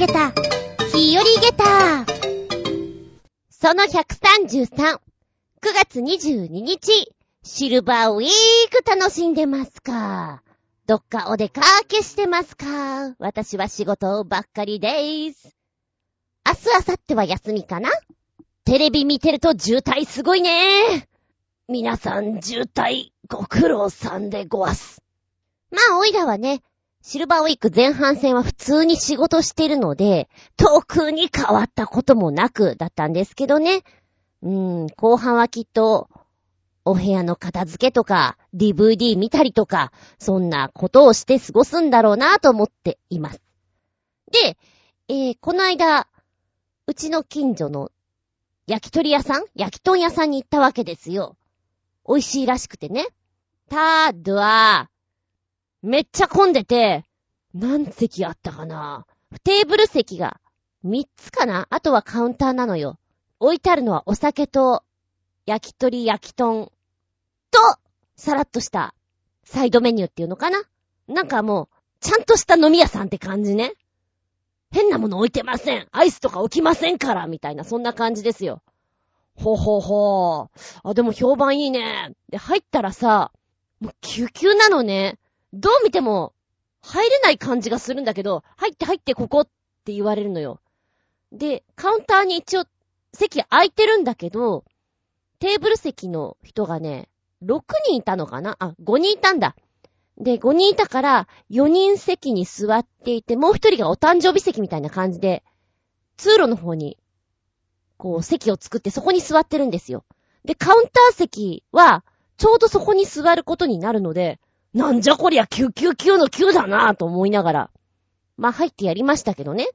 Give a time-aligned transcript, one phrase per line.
[0.00, 0.32] げた、
[0.94, 2.06] 日和げた。
[3.50, 4.98] その133、9
[5.74, 7.12] 月22日、
[7.42, 8.28] シルバーウィー
[8.72, 10.42] ク楽しんでますか？
[10.86, 13.14] どっかお出かけしてますか？
[13.18, 15.54] 私は仕事ばっかりでーす。
[16.46, 17.90] 明日、明後日は休みかな？
[18.64, 21.08] テレビ見てると渋滞すごいね。
[21.68, 25.02] 皆さん渋滞ご苦労さんでごわす。
[25.70, 26.62] まあ、おいらはね、
[27.02, 33.84] シルバーウィーク前半戦は普通に仕事してるので、特に変わったこともなくだったんですけどね。
[34.42, 36.08] うーん、後半はきっと、
[36.84, 43.40] お部屋の片付けとか、DVD 見たりとか、そんなことをして過ごすんだろうなぁと思っています。
[44.30, 44.58] で、
[45.08, 46.06] えー、この間、
[46.86, 47.90] うちの近所の
[48.66, 51.36] 焼き鳥屋さん焼き鳥屋さんに行ったわけですよ。
[52.06, 53.06] 美味しいらしくてね。
[53.68, 54.90] ただ、
[55.82, 57.04] めっちゃ混んでて、
[57.54, 59.06] 何席あったかな？
[59.44, 60.40] テーブル席が
[60.84, 61.66] 3つかな？
[61.70, 62.98] あとはカウンターなのよ。
[63.38, 64.82] 置いてあるのはお酒と、
[65.46, 66.66] 焼き鳥焼き豚
[67.50, 67.58] と、
[68.16, 68.94] さらっとした
[69.44, 70.62] サイドメニューっていうのかな？
[71.08, 71.68] なんかもう、
[72.00, 73.72] ちゃんとした飲み屋さんって感じね。
[74.70, 75.88] 変なもの置いてません。
[75.90, 78.62] アイスとか置きませんから、みたいな、そんな感じですよ。
[79.34, 80.80] ほほほー。
[80.84, 82.12] あ、でも評判いいね。
[82.28, 83.32] で、入ったらさ、
[83.80, 85.18] もう救急なのね。
[85.52, 86.32] どう見ても、
[86.82, 89.48] 入れない感じがするんだけど、入って入ってここっ
[89.84, 90.60] て言われるのよ。
[91.32, 92.64] で、カウンターに一応、
[93.12, 94.64] 席空いてるんだけど、
[95.38, 97.08] テーブル席の人がね、
[97.42, 98.56] 6人いたのかな？
[98.58, 99.56] あ、5人いたんだ。
[100.18, 105.42] で、5人いたから、4人席に座っていて、もう1人がお誕生日席みたいな感じで、
[106.16, 106.98] 通路の方に、
[107.96, 110.04] こう、席を作ってそこに座ってるんですよ。
[110.44, 112.04] で、カウンター席は、
[112.36, 114.38] ちょうどそこに座ることになるので、
[114.72, 117.70] なんじゃこりゃ999の9だなぁと思いながら。
[118.36, 119.68] まあ、入ってやりましたけどね。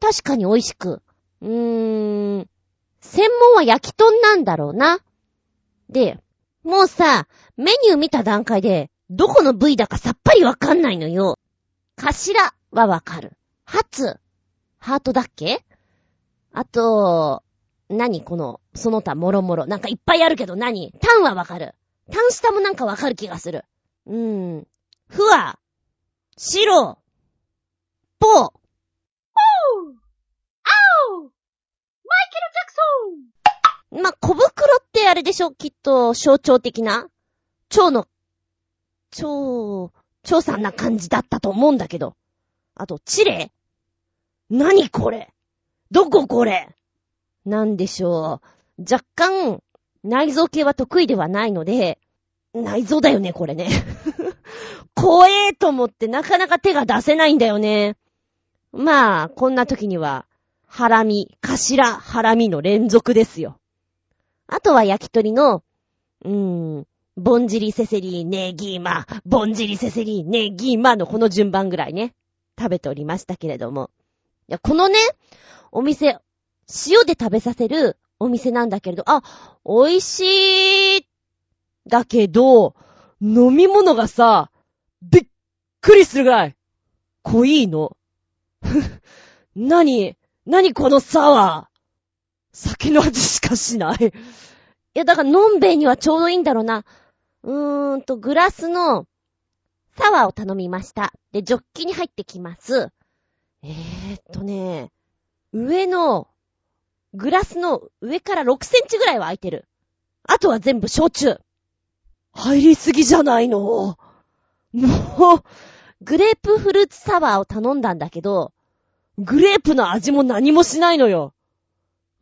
[0.00, 1.02] 確かに美味しく。
[1.40, 2.48] うーん。
[3.00, 4.98] 専門は焼き豚なんだろうな。
[5.88, 6.18] で、
[6.62, 11.38] もうさ、メニュー見た段階で、どこの部位だかさっぱりわかんないのよ。
[11.96, 13.32] 頭はわかる。
[13.64, 14.20] ハツ、
[14.78, 15.64] ハートだっけ？
[16.52, 17.42] あと、
[17.88, 19.66] 何この、その他もろもろ。
[19.66, 20.92] なんかいっぱいあるけど何？
[21.00, 21.74] タンはわかる。
[22.10, 23.64] タン下もなんかわかる気がする。
[24.06, 24.66] うーん。
[25.08, 25.58] ふわ、
[26.36, 26.98] 白、
[28.18, 28.52] ぽ、おう、あ
[31.12, 31.32] おマイ
[32.30, 32.72] ケル・ジャク
[33.92, 34.02] ソン。
[34.02, 35.52] ま、小袋ってあれでしょ？
[35.52, 37.08] きっと象徴的な？
[37.68, 38.06] 蝶の、
[39.10, 42.16] 蝶、蝶さんな感じだったと思うんだけど。
[42.76, 43.50] あと、チレ？
[44.48, 45.32] 何これ？
[45.90, 46.68] どここれ？
[47.44, 48.40] なんでしょ
[48.78, 48.82] う。
[48.90, 49.62] 若干、
[50.04, 51.98] 内臓系は得意ではないので、
[52.54, 53.68] 内臓だよね、これね。
[54.94, 57.96] 怖えと思ってなかなか手が出せないんだよね。
[58.72, 60.26] まあ、こんな時には、
[60.66, 63.58] ハラミ、頭、ハラミの連続ですよ。
[64.46, 65.62] あとは焼き鳥の、
[66.24, 72.14] うーん、ぼんじりせせり、ネギーマ、ぼんじりせせり、ネギーマのこの順番ぐらいね、
[72.58, 73.90] 食べておりましたけれども。
[74.48, 74.98] いや、このね、
[75.72, 76.18] お店、
[76.86, 79.22] 塩で食べさせるお店なんだけれど、あ、
[79.64, 81.02] 美味しいっ
[81.90, 82.74] だけど、
[83.20, 84.50] 飲み物がさ、
[85.02, 85.26] びっ
[85.82, 86.56] くりするぐらい、
[87.22, 87.96] 濃いの。
[89.54, 91.70] なに、なにこのサワー。
[92.52, 94.06] 酒の味しかしない。
[94.06, 94.10] い
[94.94, 96.84] や、だから、のんべいにはちょうどいいんだろうな。
[97.42, 99.06] うーんと、グラスの、
[99.96, 101.12] サワーを頼みました。
[101.32, 102.88] で、ジョッキに入ってきます。
[103.62, 104.90] えーっとね、
[105.52, 106.28] 上の、
[107.12, 109.66] グラスの上から6センチぐらいは空いてる。
[110.24, 111.40] あとは全部焼酎。
[112.40, 113.60] 入りすぎじゃないの？
[113.60, 113.96] も
[114.72, 115.42] う、
[116.00, 118.52] グレープフルーツサワーを頼んだんだけど、
[119.18, 121.34] グレープの味も何もしないのよ。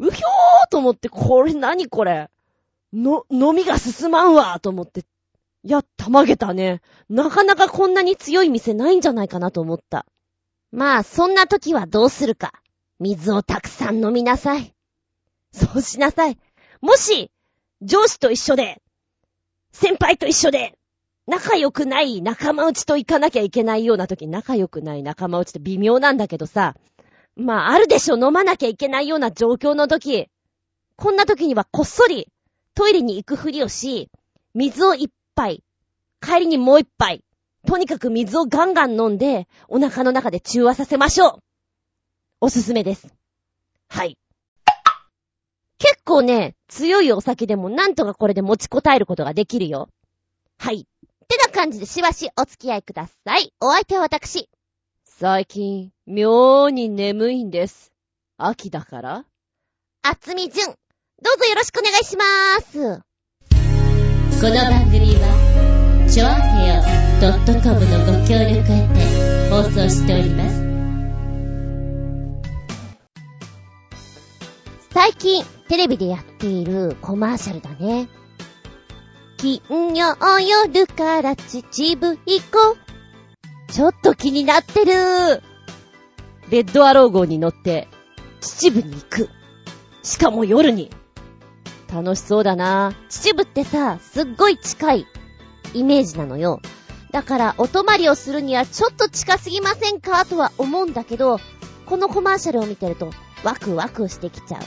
[0.01, 2.31] うひょーと思って、これ何これ？
[2.93, 5.05] の、飲みが進まんわと思って。
[5.62, 6.81] やったまげたね。
[7.09, 10.07] なかなかこんなに強い店ないんじゃないかなと思った。
[10.72, 12.53] まあ、そんな時はどうするか。
[12.98, 14.75] 水をたくさん飲みなさい。
[15.53, 16.39] そうしなさい。
[16.81, 17.31] もし、
[17.83, 18.81] 上司と一緒で、
[19.80, 20.77] 先輩と一緒で、
[21.28, 26.75] 仲良くない仲間内と行かなきゃいけないような時、仲良くない仲間内って微妙なんだけどさ、
[27.36, 30.28] まあ、あるでしょ、飲まなきゃいけないような状況の時、
[30.97, 32.27] こんな時にはこっそり
[32.75, 34.10] トイレに行くふりをし、
[34.53, 35.63] 水を一杯、
[36.21, 37.22] 帰りにもう一杯、
[37.65, 41.42] とにかく水をガンガン飲んで、お腹の中で中和させましょう。
[42.41, 43.15] おすすめです。
[43.89, 44.19] はい。
[46.09, 49.91] 結構ね、強いお酒でもなんとかこれで持ちこたえることができるよ。
[50.57, 50.78] はい。
[50.81, 50.84] っ
[51.28, 53.53] てな感じでしばしお付き合いください。
[53.60, 54.49] お相手は私、
[55.05, 57.93] 最近、妙に眠いんです。
[58.39, 59.27] 秋だから？
[60.01, 63.03] あつみじゅん、どうぞよろしくお願いしまーす。
[64.41, 66.83] この番組は、ちょあへよ
[67.63, 70.57] .com のご協力へて放送しております。
[74.95, 78.09] 最近、テレビでやっているコマーシャルだね。
[79.36, 79.60] 金
[79.94, 81.62] 曜夜から秩
[81.97, 82.76] 父行こ
[83.68, 83.72] う。
[83.72, 84.92] ちょっと気になってる。
[86.50, 87.86] レッドアロー号に乗って、
[88.41, 89.28] 秩父に行く。
[90.03, 90.91] しかも夜に。
[91.92, 92.94] 楽しそうだな。
[93.10, 95.06] 秩父ってさ、すっごい近い
[95.74, 96.60] イメージなのよ。
[97.12, 100.24] だから、お泊まりをするにはちょっと近すぎませんか？
[100.24, 101.38] とは思うんだけど、
[101.86, 103.10] このコマーシャルを見てると、
[103.44, 104.62] ワクワクしてきちゃう。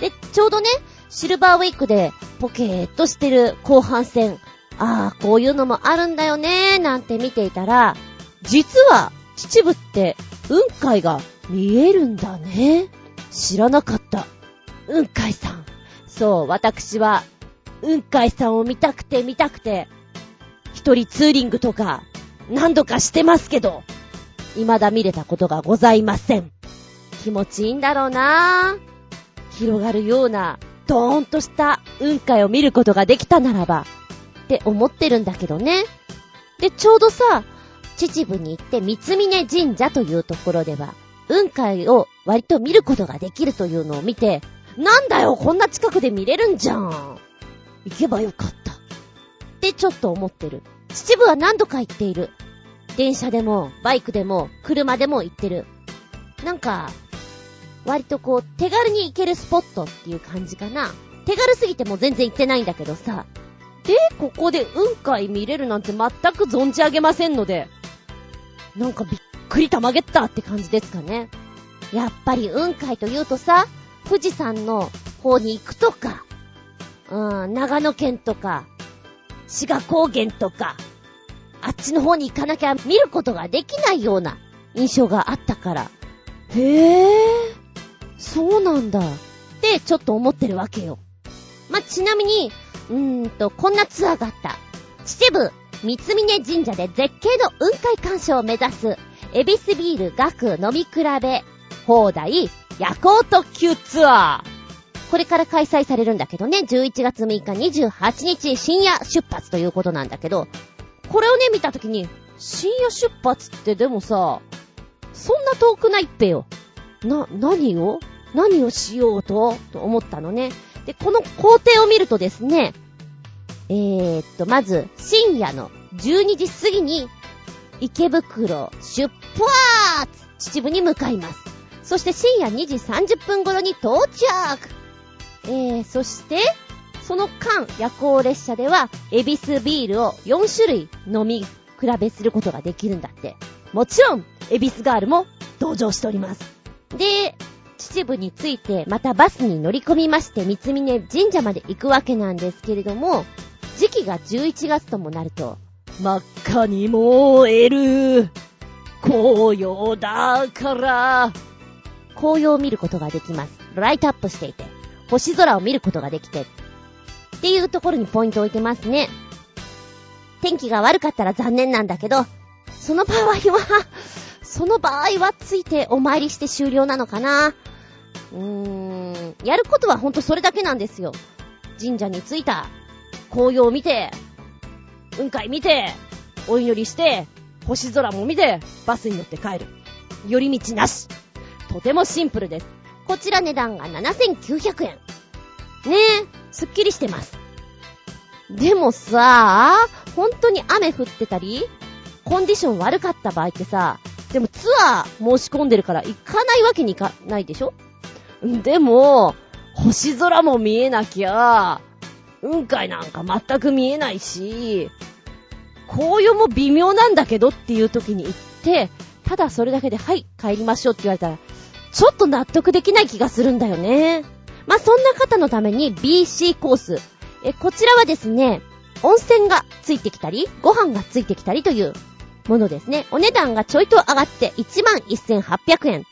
[0.00, 0.68] で、ちょうどね、
[1.08, 4.38] シルバーウィークでポケーっとしてる後半戦。
[4.78, 7.96] ああ、こういうのもあるんだよねーなんて見ていたら、
[8.42, 10.16] 実は、秩父って
[10.48, 12.88] 雲海が見えるんだね。
[13.30, 14.26] 知らなかった。
[14.86, 15.64] 雲海さん。
[16.06, 17.22] そう、私は、
[17.82, 19.88] 雲海さんを見たくて見たくて、
[20.74, 22.02] 一人ツーリングとか、
[22.50, 23.82] 何度かしてますけど、
[24.54, 26.50] 未だ見れたことがございません。
[27.22, 28.89] 気持ちいいんだろうなぁ。
[29.60, 33.84] 広がるような、ドーンとした雲海を見ることができたならば、
[34.44, 35.84] って思ってるんだけどね。
[36.58, 37.44] で、ちょうどさ、
[37.96, 40.94] 秩父に行って三峯神社というところでは、
[41.28, 44.40] 雲海を割と見ることができるというのを見て、
[44.78, 47.18] なんだよ、こんな近くで見れるんじゃん。
[47.84, 48.72] 行けばよかった。
[48.72, 48.76] っ
[49.60, 50.62] てちょっと思ってる。
[50.88, 52.30] 秩父は何度か行っている。
[52.96, 55.66] 電車でも、バイクでも、車でも行ってる。
[56.44, 56.90] なんか、
[57.84, 60.90] 割とこう、手軽に行けるスポットっていう感じかな。
[61.24, 63.26] 手軽すぎても全然行ってないんだけどさ。
[63.84, 67.68] で、ここで雲海見れるなんて全く存じ上げませんので、
[68.76, 71.28] なんかびっくりたまげったって感じですかね。
[71.92, 73.66] やっぱり雲海というとさ、
[74.08, 74.90] 富士山の
[75.22, 76.24] 方に行くとか、
[77.10, 78.64] うん、長野県とか、
[79.48, 80.76] 志賀高原とか、
[81.62, 84.38] あっちの方に行かなきゃ見ることができないような
[84.74, 85.90] 印象があったから。
[86.54, 87.59] へえ。
[88.20, 89.00] そうなんだ。
[89.00, 89.02] っ
[89.60, 90.98] て、ちょっと思ってるわけよ。
[91.70, 92.52] まちなみに、
[92.90, 94.56] うーんと、こんなツアーがあった。
[95.04, 95.52] 秩父、
[95.82, 98.96] 三峯神社で絶景の雲海鑑賞を目指す、
[99.32, 101.42] エビスビール学飲み比べ、
[101.86, 105.10] 放題、夜行特急ツアー。
[105.10, 110.46] これから開催されるんだけどね、11月6日28日深夜出発ということなんだけど、
[111.08, 112.08] これをね、見たときに、
[112.38, 114.40] 深夜出発ってでもさ、
[115.12, 116.46] そんな遠くないっぺよ。
[117.02, 117.98] な、何を？
[118.34, 119.56] 何をしようと？
[119.72, 120.50] と思ったのね。
[120.86, 122.72] で、この工程を見るとですね、
[123.68, 127.08] えー、っと、まず、深夜の12時過ぎに、
[127.80, 131.38] 池袋出発秩父に向かいます。
[131.82, 134.68] そして深夜2時30分頃に到着
[135.44, 136.38] えー、そして、
[137.02, 141.46] その間、夜行列車では、エビスビールを4種類飲み比
[141.98, 143.36] べすることができるんだって。
[143.72, 145.26] もちろん、エビスガールも
[145.60, 146.40] 登場しております。
[146.96, 147.34] で、
[147.90, 153.24] 秩父に着いて、またバスに乗り込みまして、三峯神社まで行くわけなんですけれども、
[153.76, 155.58] 時期が11月ともなると、
[156.00, 158.30] 真っ赤に燃える、
[159.02, 161.32] 紅葉だから、
[162.14, 163.58] 紅葉を見ることができます。
[163.74, 164.64] ライトアップしていて、
[165.10, 169.08] 星空を見ることができて、っていうところにポイントを置いてますね。
[170.42, 172.24] 天気が悪かったら残念なんだけど、
[172.78, 173.40] その場合は
[174.42, 177.54] その場合はついてお参りして終了なのかな
[178.32, 181.12] うーん、やることはほんとそれだけなんですよ。
[181.80, 182.66] 神社に着いた、
[183.30, 184.10] 紅葉を見て、
[185.16, 185.92] 雲海見て、
[186.48, 187.26] お祈りして、
[187.66, 189.66] 星空も見て、バスに乗って帰る。
[190.28, 191.08] 寄り道なし。
[191.72, 192.66] とてもシンプルです。
[193.06, 194.90] こちら値段が7900円。
[194.90, 197.38] ねえ、すっきりしてます。
[198.50, 199.76] でもさ、
[200.16, 201.62] 本当に雨降ってたり、
[202.24, 203.98] コンディション悪かった場合ってさ、
[204.32, 207.72] でもツアー申し込んでるから行かないわけにいかないでしょ？
[208.42, 209.34] でも、
[209.74, 211.80] 星空も見えなきゃ、
[212.40, 214.90] 雲海なんか全く見えないし、
[215.88, 218.90] 紅葉も微妙なんだけどっていう時に行って、
[219.24, 221.38] ただそれだけで、はい、帰りましょうって言われたら、
[221.92, 224.24] ちょっと納得できない気がするんだよね。
[224.66, 226.98] まあ、そんな方のために BC コース。
[227.44, 228.62] え、こちらはですね、
[229.02, 231.94] 温泉がついてきたり、ご飯がついてきたりという
[232.48, 233.06] ものですね。
[233.10, 236.04] お値段がちょいと上がって11,800円。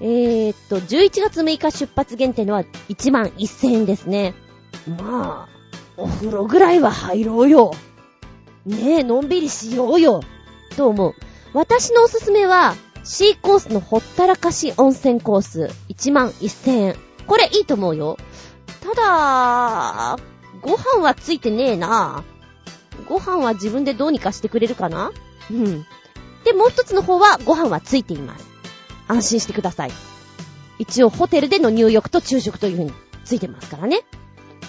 [0.00, 4.34] えー、っと、11月6日出発限定のは1万1000円ですね。
[4.86, 5.56] まあ、
[5.96, 7.72] お風呂ぐらいは入ろうよ。
[8.66, 10.20] ねえ、のんびりしようよ。
[10.76, 11.14] と思う。
[11.54, 12.74] 私のおすすめは、
[13.04, 16.96] C コースのほったらかし温泉コース、1万1000円。
[17.26, 18.18] これいいと思うよ。
[18.80, 20.18] ただ、
[20.60, 22.24] ご飯はついてねえな。
[23.08, 25.12] ご飯は自分でどうにかしてくれるかな
[25.50, 25.86] うん。
[26.44, 28.55] で、もう一つの方はご飯はついています。
[29.08, 29.90] 安心してください。
[30.78, 32.92] 一応ホテルでの入浴と昼食という風に
[33.24, 34.00] ついてますからね。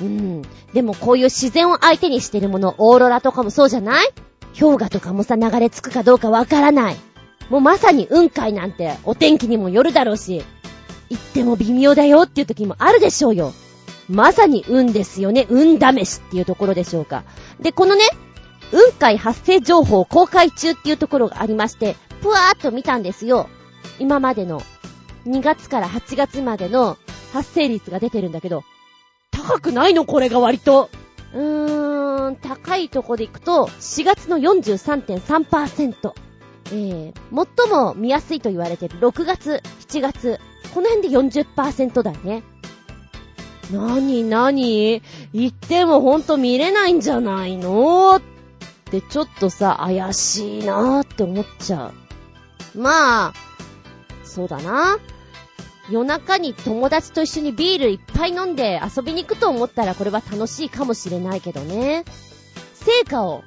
[0.01, 0.41] うん。
[0.73, 4.07] でもこういう自然を相手にしてるもの、オーロラとかもそうじゃない？
[4.59, 6.95] 氷河とかもさ流れ着くかどうかわからない。
[7.49, 10.43] もうまさに雲海なんてお天気にもよるだろうし、
[11.09, 13.53] 行っても微妙だよっていう時もあるでしょうよ。
[14.09, 15.45] まさに運ですよね。
[15.49, 17.23] 運試しっていうところでしょうか。
[17.59, 18.03] で、このね、
[18.71, 23.49] 雲海発生情報公開中っていうところがありまして、ぷわーっと見たんですよ。
[23.99, 24.61] 今までの
[25.25, 26.97] 2月から8月までの
[27.33, 28.63] 発生率が出てるんだけど、
[29.31, 30.05] 高くないの？
[30.05, 30.89] これが割と。
[31.33, 36.13] うーん、高いとこで行くと、4月の43.3%。
[36.69, 37.13] えー、
[37.57, 40.39] 最も見やすいと言われてる6月、7月、
[40.73, 42.43] この辺で40%だよね。
[43.71, 45.01] なになに
[45.33, 48.15] 言ってもほんと見れないんじゃないの？
[48.17, 48.21] っ
[48.89, 51.91] てちょっとさ、怪しいなーって思っちゃ
[52.75, 52.79] う。
[52.79, 53.33] まあ、
[54.37, 54.99] そうだな。
[55.89, 62.05] 夜中に友達と一緒にビールいっぱい飲んで遊びに行くと思ったらこれは楽しいかもしれないけどね。
[62.75, 63.43] 成果を、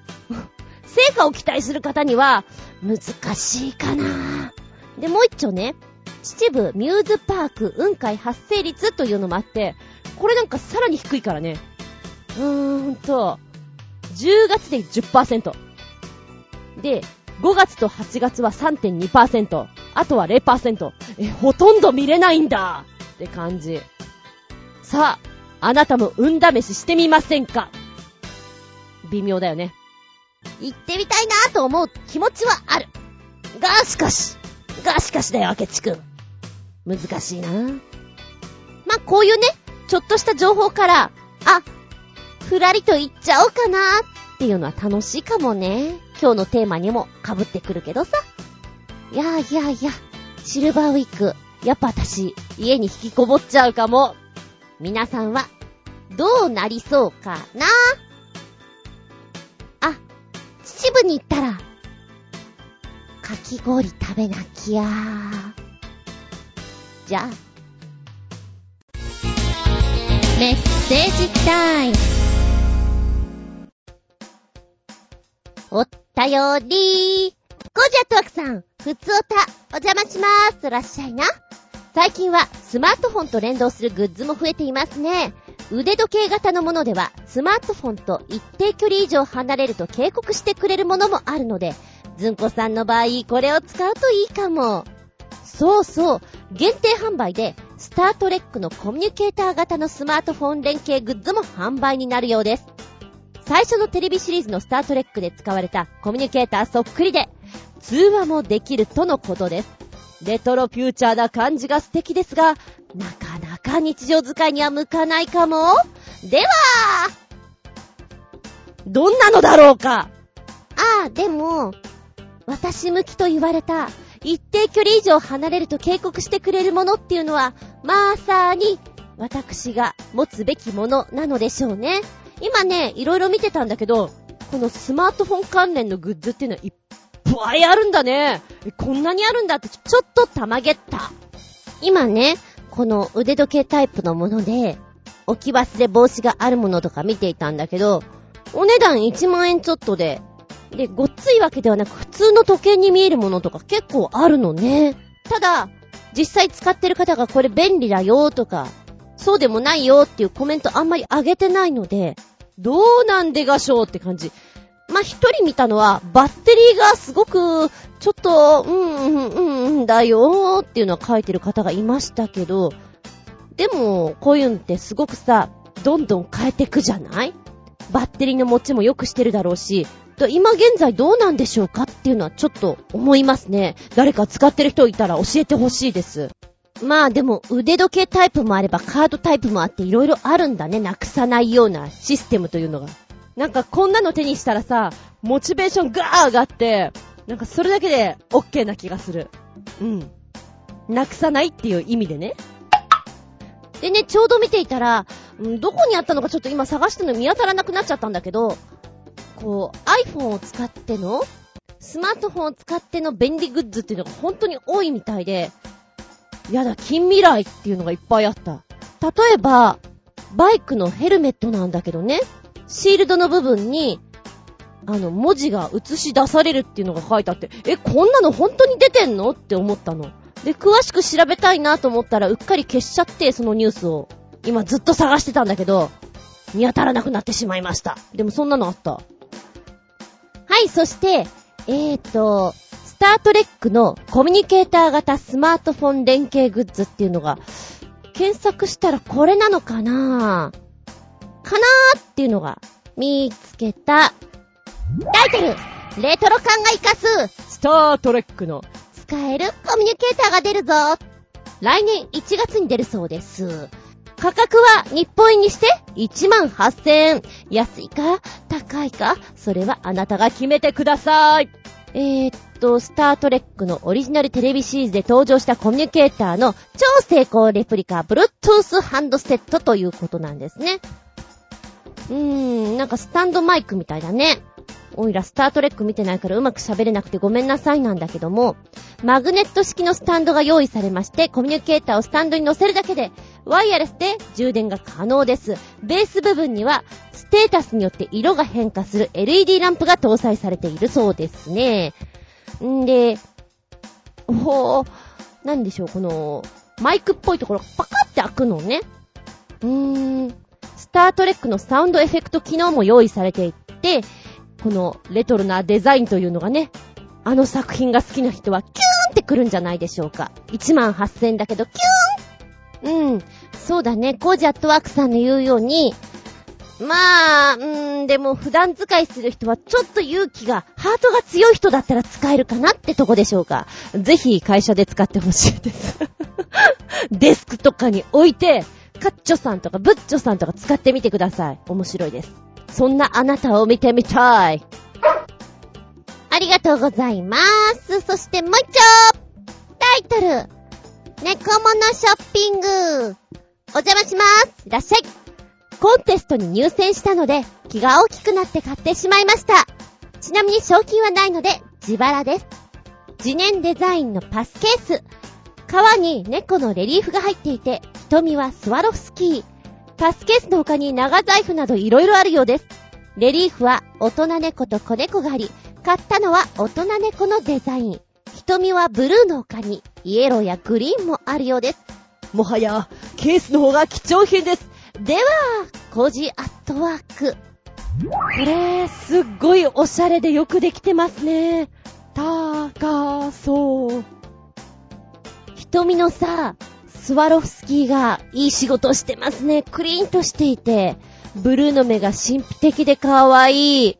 [0.84, 2.44] 成果を期待する方には
[2.82, 2.98] 難
[3.36, 4.52] しいかな。
[4.98, 5.76] で、もう一丁ね、
[6.24, 9.76] 秩父ミューズパーク雲海発生率というのもあって、
[10.18, 11.56] これなんかさらに低いからね。
[12.36, 13.38] うーんと、
[14.16, 15.52] 10月で10%。
[16.82, 17.02] で、
[17.42, 19.79] 5月と8月は3.2%。
[19.94, 20.92] あとは0%。
[21.18, 23.80] え、ほとんど見れないんだって感じ。
[24.82, 27.68] さあ、あなたも運試ししてみませんか？
[29.10, 29.74] 微妙だよね。
[30.60, 32.86] 行ってみたいなぁと思う気持ちはある。
[33.60, 34.36] が、しかし、
[34.84, 36.00] が、しかしだよ、明智くん。
[36.86, 37.48] 難しいな
[38.86, 39.46] まあ、こういうね、
[39.88, 41.10] ちょっとした情報から、
[41.44, 41.62] あ、
[42.48, 43.78] ふらりと行っちゃおうかな
[44.34, 45.98] っていうのは楽しいかもね。
[46.20, 48.12] 今日のテーマにも被ってくるけどさ。
[49.12, 49.90] いやいやいや、
[50.44, 51.34] シルバーウィーク、
[51.66, 54.14] やっぱ私、家に引きこもっちゃうかも。
[54.78, 55.48] 皆さんは、
[56.16, 57.66] どうなりそうかな？
[59.80, 59.94] あ、
[60.64, 61.58] 秩父に行ったら、
[63.20, 64.84] かき氷食べなきゃ
[67.06, 67.26] じゃあ、
[70.38, 71.96] メッセージタイム。
[75.72, 77.34] おったより
[77.80, 79.36] ゴジャットワクさん、ふつおた、
[79.72, 80.66] お邪魔しまーす。
[80.66, 81.24] いらっしゃいな。
[81.94, 85.32] 最近はスマートフォンと連動するグッズも増えていますね。
[85.72, 91.74] 腕時計型のものでは、スマートフォンと一定距離以上離れると警告してくれるものもあるので、
[92.18, 94.84] ずんこさんの場合、これを使うといいかも。
[95.42, 96.20] そうそう、
[96.52, 102.66] 限定販売で、スタートレックのコミュニケーター型のスマートフォン連携グッズも販売になるようです。
[103.46, 107.28] 最初のテレビシリーズのスタートレックで使われたコミュニケーターそっくりで、
[107.80, 109.68] 通話もできるとのことです。
[110.22, 112.54] レトロフューチャーな感じが素敵ですが、
[112.94, 115.56] なかなか日常使いには向かないかも。
[116.22, 116.46] では、
[118.86, 120.08] どんなのだろうか？
[120.76, 121.72] ああ、でも、
[122.46, 123.88] 私向きと言われた、
[124.22, 128.78] 一定距離以上離れると警告してくれるものっていうのは、まさに、
[129.16, 132.00] 私が持つべきものなのでしょうね。
[132.42, 134.10] 今ね、いろいろ見てたんだけど、
[134.50, 136.72] このスマートフォン関連のグッズっていうのはいっ
[137.34, 138.42] ぱいあるんだね。
[138.76, 141.10] こんなにあるんだってちょっとたまげった。
[141.82, 142.36] 今ね、
[142.70, 144.78] この腕時計タイプのもので、
[145.26, 148.02] 置き忘れ防止があるものとか見ていたんだけど、
[148.52, 150.20] お値段1万円ちょっとで、
[150.72, 154.94] で、ごっついわけではなく普通の時計に見えるものとか結構あるのね。
[155.24, 155.68] ただ、
[156.16, 158.66] 実際使ってる方がこれ便利だよとか、
[159.16, 162.16] そうでもないよっていうコメントあんまり上げてないので、
[162.58, 164.32] どうなんでがしょうって感じ。
[164.92, 167.70] まあ、一人見たのは、バッテリーがすごく、
[168.00, 172.72] ちょっと、うん、うん、うん、うんだよーっていうのは書いてる方がいましたけど、
[173.56, 175.50] でも、こういうのってすごくさ、
[175.84, 177.34] どんどん変えてくじゃない？
[177.90, 179.86] バッテリーの持ちも良くしてるだろうし、
[180.28, 183.76] 今現在どうなんでしょうかっていうのはちょっと思いますね。
[183.96, 186.28] 誰か使ってる人いたら教えてほしいです。
[186.82, 190.78] まあでも腕時計タイプもあればカードタイプもあって色々あるんだね。
[190.78, 192.86] なくさないようなシステムというのが。
[193.36, 194.90] なんかこんなの手にしたらさ、
[195.22, 196.92] モチベーションガー上がって、
[197.26, 199.30] なんかそれだけで OK な気がする。
[199.80, 200.10] うん。
[200.88, 202.34] なくさないっていう意味でね。
[203.80, 205.06] でね、ちょうど見ていたら、
[205.58, 208.56] どこにあったのかちょっと今探してたの見当たらなくなっちゃったんだけど、
[209.36, 211.22] こう、iPhone を使っての
[211.78, 215.50] スマートフォンを使っての便利グッズっていうのが本当に多いみたいで、
[216.50, 218.64] やだ、近未来っていうのがいっぱいあった。
[219.00, 219.78] 例えば、
[220.34, 222.20] バイクのヘルメットなんだけどね、
[222.70, 224.00] シールドの部分に、
[224.86, 229.30] あの、文字が映し出されるっていうのが書いてあって、え、こんなの本当に出てんの？
[229.30, 230.10] って思ったの。
[230.44, 234.08] で、詳しく調べたいなと思ったら、うっかり消しちゃって、そのニュースを。
[234.46, 235.90] 今ずっと探してたんだけど、
[236.54, 237.98] 見当たらなくなってしまいました。
[238.14, 238.92] でもそんなのあった。
[238.92, 239.00] は
[240.64, 241.26] い、そして、
[241.66, 247.38] えーと、スタートレックのコミュニケーター型スマートフォン連携グッズっていうのが、
[248.14, 250.52] 検索したらこれなのかな？
[250.54, 250.69] ぁ
[251.42, 252.60] かなーっていうのが
[252.96, 254.12] 見つけた。
[255.12, 257.06] タイトルレトロ感が活かす
[257.48, 260.72] スタートレックの使えるコミュニケーターが出るぞ
[261.60, 263.68] 来年1月に出るそうです。
[264.16, 265.66] 価格は日本円にして
[265.96, 267.22] 1万8000円。
[267.50, 268.20] 安いか？
[268.48, 269.16] 高いか？
[269.34, 271.48] それはあなたが決めてください。
[271.94, 280.80] えー、っと、スタートレックのオリジナルテレビシリーズで登場したコミュニケーターの超成功レプリカ、Bluetooth ハンドセットということなんですね。
[282.10, 284.42] うーん、なんかスタンドマイクみたいだね。
[284.96, 288.56] おいらスタートレック見てないからうまく喋れなくてごめんなさいなんだけども、
[289.04, 293.12] マグネット式のスタンドが用意されまして、コミュニケーターをスタンドに乗せるだけで、
[293.44, 295.56] ワイヤレスで充電が可能です。
[295.82, 301.94] ベース部分には、ステータスによって色が変化する LED ランプが搭載されているそうですね。
[302.62, 303.16] んで、
[304.26, 304.86] ほー、
[305.44, 306.42] なんでしょう、この、
[306.80, 308.80] マイクっぽいところがパカって開くのね。
[309.62, 310.34] うーん、
[310.90, 314.00] スタートレックのサウンドエフェクト機能も用意されていて、
[314.60, 316.72] このレトロなデザインというのがね、
[317.22, 320.32] あの作品が好きな人はキューンって来るんじゃないでしょうか。
[320.48, 323.22] 1万8000円だけど、キューンうん。
[323.52, 324.14] そうだね。
[324.14, 325.94] コージアットワークさんの言うように、
[326.80, 333.68] まあ、うーん、でも普段使いする人はちょっと勇気が、ハートが強い人だったら使えるかなってとこでしょうか。
[333.94, 336.00] ぜひ会社で使ってほしいです。
[337.12, 338.64] デスクとかに置いて、
[339.00, 341.60] カッチョさんとかブッチョさんとか使ってみてください。
[341.68, 342.32] 面白いです。
[342.68, 344.62] そんなあなたを見てみたい。
[346.30, 347.38] ありがとうございま
[347.86, 348.00] す。
[348.02, 348.80] そしてもう一丁
[349.78, 350.60] タイトル
[351.22, 353.16] 猫物ショッピング
[353.74, 355.02] お邪魔しますいらっしゃい
[355.80, 359.66] コンテストに入選したので、気が大きくなって買ってしまいました。
[360.20, 362.46] ちなみに賞金はないので、自腹です。
[363.24, 365.04] 自念デザインのパスケース。
[365.70, 369.44] 革に猫のレリーフが入っていて、瞳はスワロフスキー。
[369.96, 372.66] パスケースの他に長財布など色々あるようです。
[373.16, 375.48] レリーフは大人猫と子猫があり、
[375.84, 378.00] 買ったのは大人猫のデザイン。
[378.34, 381.78] 瞳はブルーの他にイエローやグリーンもあるようです。
[382.32, 384.68] もはや、ケースの方が貴重品です。
[385.00, 385.20] では、
[385.94, 387.34] コジアットワーク。
[387.34, 391.68] これ、すっごいおしゃれでよくできてますね。
[392.14, 394.19] 高そう。
[395.70, 396.56] 瞳のさ、
[396.88, 399.62] スワロフスキーがいい仕事してますね。
[399.62, 400.96] クリーンとしていて、
[401.36, 403.98] ブルーの目が神秘的で可愛い。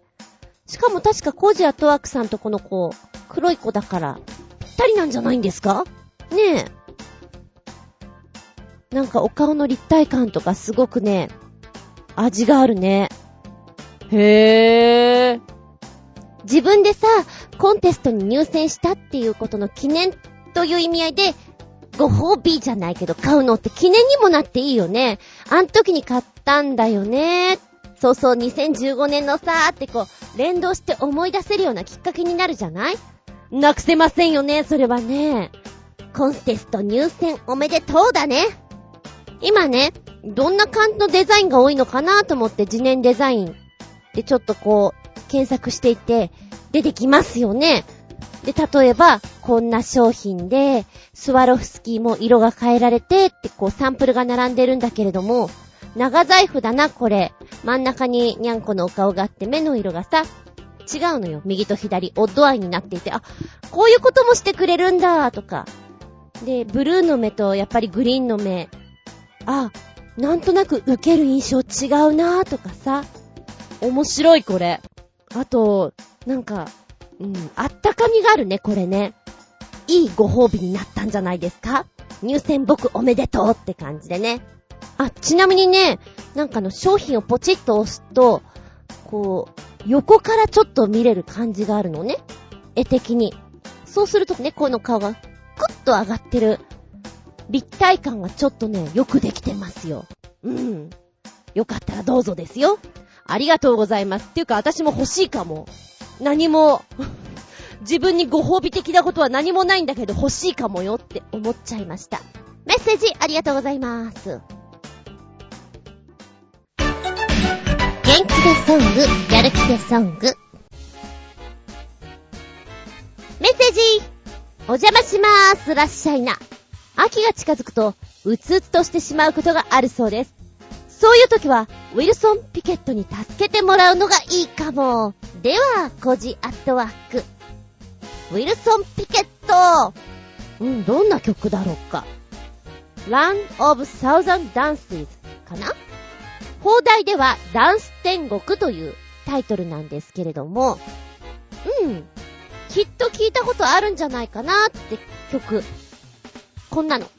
[0.66, 2.92] しかも確かコージアットワークさんとこの子、
[3.28, 4.18] 黒い子だから、
[4.59, 5.85] ぴったりなんじゃないんですか？
[6.33, 6.66] ね
[8.90, 8.94] え。
[8.94, 11.28] なんかお顔の立体感とかすごくね、
[12.16, 13.09] 味があるね。
[14.11, 15.40] へー。
[16.42, 17.06] 自分でさ、
[17.59, 20.12] コンテストに入選したっていうことの記念
[20.52, 21.35] という意味合いで、
[21.98, 25.18] ご褒美じゃないけど買うのって記念にもなっていいよね。
[25.48, 27.59] あん時に買ったんだよね。
[28.00, 32.94] そうそう、2015年のさーってこう、連動して思い出せるようなきっかけになるじゃない？
[33.50, 35.50] なくせませんよね、それはね。
[36.16, 38.46] コンテスト入選おめでとうだね。
[39.42, 39.92] 今ね、
[40.24, 43.57] どんな感じのデザインが多いのかなと思って自念デザイン
[44.14, 46.31] でちょっとこう、検索していて、
[46.72, 47.85] 出てきますよね。
[48.44, 55.50] で、例えば、こんな商品で、スワロフスキーも色が変えられて、ってこうサンプルが並んでるんだけれども、
[55.96, 57.33] 長財布だな、これ。
[57.64, 60.22] 真ん中にニャンコのお顔があって目の色がさ、
[60.92, 61.42] 違うのよ。
[61.44, 63.22] 右と左、オッドアイになっていて、あ、
[63.70, 65.66] こういうこともしてくれるんだ、とか。
[66.44, 68.68] で、ブルーの目とやっぱりグリーンの目。
[69.46, 69.70] あ、
[70.16, 73.05] なんとなく受ける印象違うな、とかさ。
[73.81, 74.81] 面白い、これ。
[75.35, 75.92] あと、
[76.26, 76.66] なんか、
[77.20, 79.14] うん、あったかみがあるね、これね。
[79.87, 81.87] いいご褒美になったんじゃないですか？
[82.22, 84.40] 入選僕おめでとうって感じでね。
[84.98, 85.98] あ、ちなみにね、
[86.35, 88.42] なんかの商品をポチッと押すと、
[89.04, 92.18] こう、横からちょっと見れる感じがあるのね。
[92.76, 93.35] 絵的に。
[93.85, 96.61] そうするとね、この顔がクッと上がってる。
[97.48, 100.06] 立体感がちょっとね、よくできてますよ。
[100.44, 100.90] うん。
[101.54, 102.78] よかったらどうぞですよ。
[103.26, 104.28] ありがとうございます。
[104.30, 105.66] っていうか私も欲しいかも。
[106.20, 106.83] 何も
[107.80, 112.20] 自分にご褒美的なことは何もないんだけど欲しいかもよって思っちゃいました。
[112.66, 114.40] メッセージありがとうございます。
[118.04, 120.37] 元気でソング、やる気でソング。
[123.40, 123.80] メッセージ
[124.68, 126.38] お邪魔しまーす、らっしゃいな。
[126.96, 130.39] 秋が近づくと、うつうつとしてしまうことがあるそうです。
[131.00, 135.14] そういう時は、ウィルソン・ピケットに助けてもらうのがいいかも。
[135.42, 137.24] では、コジアットワーク。
[138.32, 139.94] ウィルソン・ピケット
[140.60, 142.04] うん、どんな曲だろうか。
[143.08, 145.06] Run of Thousand Dances
[145.48, 145.74] かな？
[146.60, 150.78] 放題ではダンス天国というタイトルなんですけれども、
[151.82, 152.04] うん、
[152.68, 154.98] きっと聞いたことあるんじゃないかなって
[155.32, 155.64] 曲。
[156.68, 157.10] こんなの。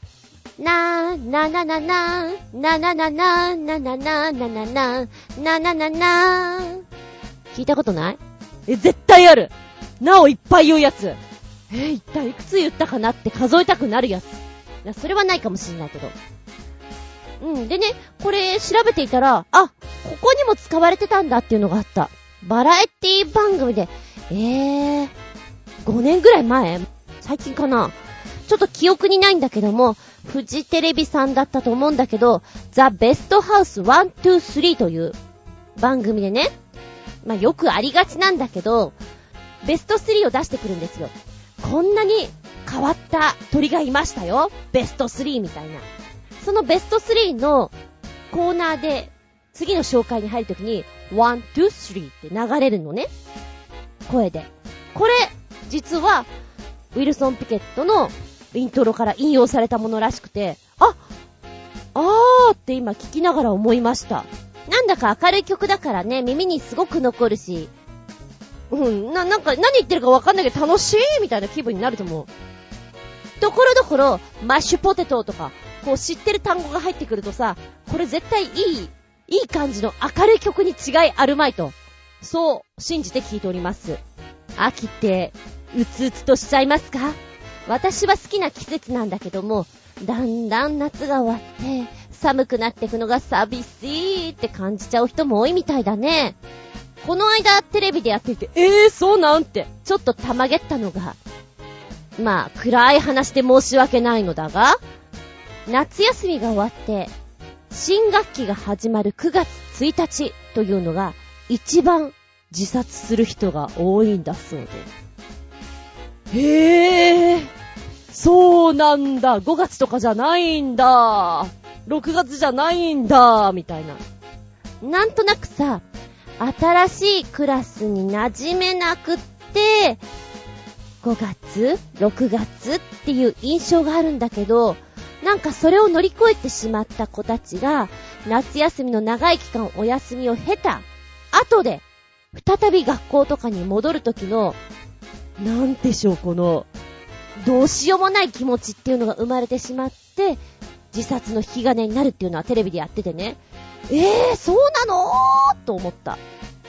[0.61, 5.07] なー、ななななー、なななな、なななななな
[5.39, 6.59] なななな。
[7.55, 8.17] 聞いたことない？
[8.67, 9.49] え、絶対ある
[9.99, 11.15] なおいっぱい言うやつ。
[11.73, 14.25] え、一体いくつ言ったかなって数えたくなるやつ。
[14.25, 14.27] い
[14.83, 16.11] や、それはないかもしんないけど。
[17.41, 17.67] うん。
[17.67, 17.87] でね、
[18.21, 19.67] これ調べていたら、あ、
[20.03, 22.11] ここにも使われてたんだっていうのがあった。
[22.43, 23.89] バラエティ番組で、
[24.29, 25.09] えー、
[25.85, 26.79] 5年ぐらい前？
[27.19, 27.89] 最近かな？
[28.47, 29.95] ちょっと記憶にないんだけども、
[30.25, 35.13] フジテレビさんだったと思うんだけど、ザ・ベストハウス123という
[35.79, 36.49] 番組でね、
[37.25, 38.93] まあ、よくありがちなんだけど、
[39.65, 41.09] ベスト3を出してくるんですよ。
[41.61, 42.11] こんなに
[42.69, 44.51] 変わった鳥がいましたよ。
[44.71, 45.79] ベスト3みたいな。
[46.43, 47.71] そのベスト3の
[48.31, 49.11] コーナーで
[49.53, 53.07] 次の紹介に入るときに、1, 2, 3って流れるのね。
[54.09, 54.45] 声で。
[54.93, 55.13] これ、
[55.69, 56.25] 実は、
[56.95, 58.09] ウィルソン・ピケットの
[58.53, 60.95] イントロから引用されたものらしくて、あ
[61.93, 64.25] あーって今聞きながら思いました。
[64.69, 67.67] なんだか明るい曲だからね、耳にすごく残るし、
[68.69, 72.25] うん、な、なんか何言ってるかわかんないけど楽しいみたいな気分になると思う。
[73.41, 75.51] ところどころ、マッシュポテトとか、
[75.83, 77.57] こう知ってる単語が入ってくるとさ、
[77.91, 78.89] これ絶対いい、
[79.27, 81.73] いい感じの明るい曲に違いあるまいと、
[82.21, 83.97] そう信じて聞いております。
[84.57, 85.33] 秋って、
[85.75, 86.99] うつうつとしちゃいますか？
[87.71, 89.65] 私は好きな季節なんだけども、
[90.03, 96.35] だんだん夏が終わって、寒くなってくのが寂しいって感じちゃう人も多いみたいだね。
[97.07, 101.15] この間テレビでやっていて、えー、そうなんて、ちょっとたまげったのが、
[102.21, 104.75] まあ、暗い話で申し訳ないのだが、
[105.69, 107.07] 夏休みが終わって、
[107.71, 109.47] 新学期が始まる9月
[109.81, 111.13] 1日というのが、
[111.47, 112.11] 一番
[112.51, 116.37] 自殺する人が多いんだそうです。
[116.37, 117.60] へえ、
[118.21, 119.39] そうなんだ。
[119.39, 121.47] 5月とかじゃないんだ。
[121.87, 123.51] 6月じゃないんだ。
[123.51, 123.95] みたいな。
[124.87, 125.81] なんとなくさ、
[126.37, 129.97] 新しいクラスに馴染めなくって、
[131.01, 134.75] 5月 ?6 月っていう印象があるんだけど、
[135.23, 137.89] なんかそれを乗り越えてしまった子たちが、
[138.27, 140.81] 夏休みの長い期間お休みを経た
[141.31, 141.81] 後で、
[142.45, 144.53] 再び学校とかに戻る時の、
[145.43, 146.67] なんでしょう、この、
[147.45, 150.37] どうしようもない気持ちっていうのが生まれてしまって、
[150.95, 153.37] 自殺の引き金になるっていうのはテレビでやっててね。
[153.89, 156.17] えー、そうなのーと思った。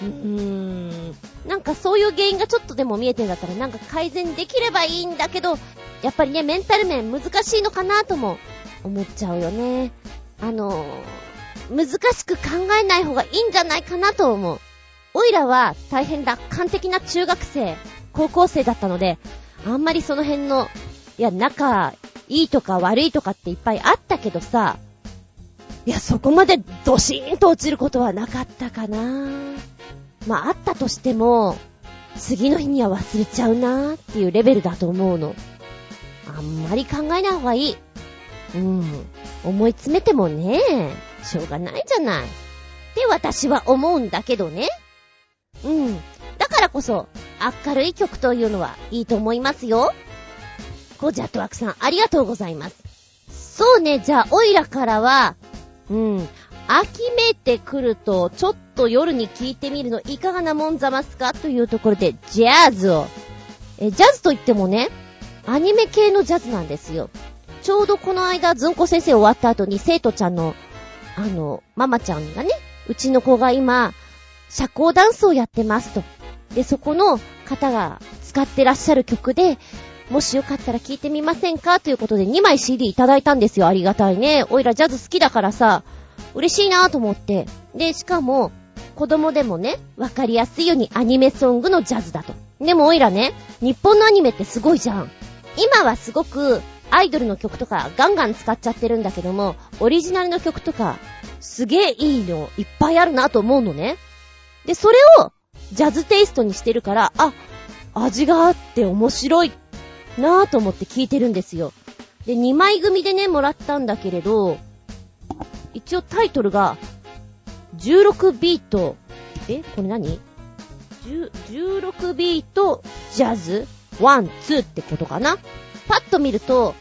[0.01, 1.15] うーん。
[1.47, 5.59] なんかそういう原因がちょっとでも見えてんだったらなんか改善できればいいんだけど、
[6.03, 8.39] やっぱりね、メンタル面難しいのかなとも
[8.83, 9.93] 思っちゃうよね。
[10.41, 12.43] あのー、難しく考
[12.81, 14.61] えない方がいいんじゃないかなと思う。
[15.15, 17.77] おいらは大変楽観的な中学生、
[18.13, 19.19] 高校生だったので、
[19.67, 20.69] あんまりその辺の、
[21.19, 21.95] いや、仲
[22.29, 24.79] いいとか悪いとかっていっぱいあったけどさ、
[25.85, 29.31] いや、そこまでドシーンと落ちることはなかったかな。
[30.27, 31.57] まあ、あったとしても、
[32.17, 35.35] 次の日には忘れちゃうなーっていうレベルだと思うの。
[36.29, 37.77] あんまり考えない方がいい。
[38.55, 39.07] うん。
[39.45, 40.61] 思い詰めてもね、
[41.25, 42.25] しょうがないじゃない。
[42.25, 42.27] っ
[42.95, 44.69] て私は思うんだけどね。
[45.65, 45.97] うん。
[46.39, 47.09] だからこそ、
[47.67, 49.93] 明るい曲というのはいいと思いますよ。
[50.99, 52.77] コジャットワークさん、ありがとうございます。
[53.31, 55.35] そうね、じゃあ、オイラからは、
[55.91, 56.29] うん、
[56.69, 63.07] 秋めいてくると、ちょっと夜に聴いてみるのいかがなもんざますかというところで、ジャズを。
[63.79, 64.89] え、ジャズといってもね、
[65.47, 67.11] アニメ系のジャズなんですよ。
[67.63, 70.55] ちょうどこの間、ずんこ先生終わった後に生徒ちゃんの、
[71.17, 72.51] あの、ママちゃんがね、
[72.89, 73.93] うちの子が今、
[74.49, 76.03] 社交ダンスをやってますと。
[76.55, 79.59] で、そこの方が使ってらっしゃる曲で、
[80.11, 83.67] もしよかったら聴いてみませんかということで2枚 CD いただいたんですよ。
[83.67, 84.45] ありがたいね。
[84.51, 85.83] おいらジャズ好きだからさ、
[86.35, 87.47] 嬉しいなぁと思って。
[87.75, 88.53] で、しかも、
[88.95, 92.35] 子供でもね、わかりやすいようにアニメソングのジャズだと。
[92.61, 95.11] でもおいらね、日本のアニメってすごいじゃん。
[95.57, 96.61] 今はすごく
[96.91, 100.99] アイドルの曲とかガンガン使っちゃってるんだけども、オリジナルの曲とか
[101.41, 103.97] すげえいいのいっぱいあるなと思うのね。
[104.67, 105.33] で、それを
[105.73, 107.33] ジャズテイストにしてるから、あ、
[107.95, 109.53] 味があって面白い
[110.19, 111.73] なぁと思って聞いてるんですよ。
[112.27, 114.59] で、2枚組でね、もらったんだけれど、
[115.75, 116.77] 一応タイトルが、
[117.79, 118.97] 16ビート、
[119.49, 120.21] えこれ何
[121.07, 122.83] ?16 ビート
[123.15, 123.67] ジャズ
[124.01, 125.39] one, two ってことかな？
[125.89, 126.75] パッと見ると、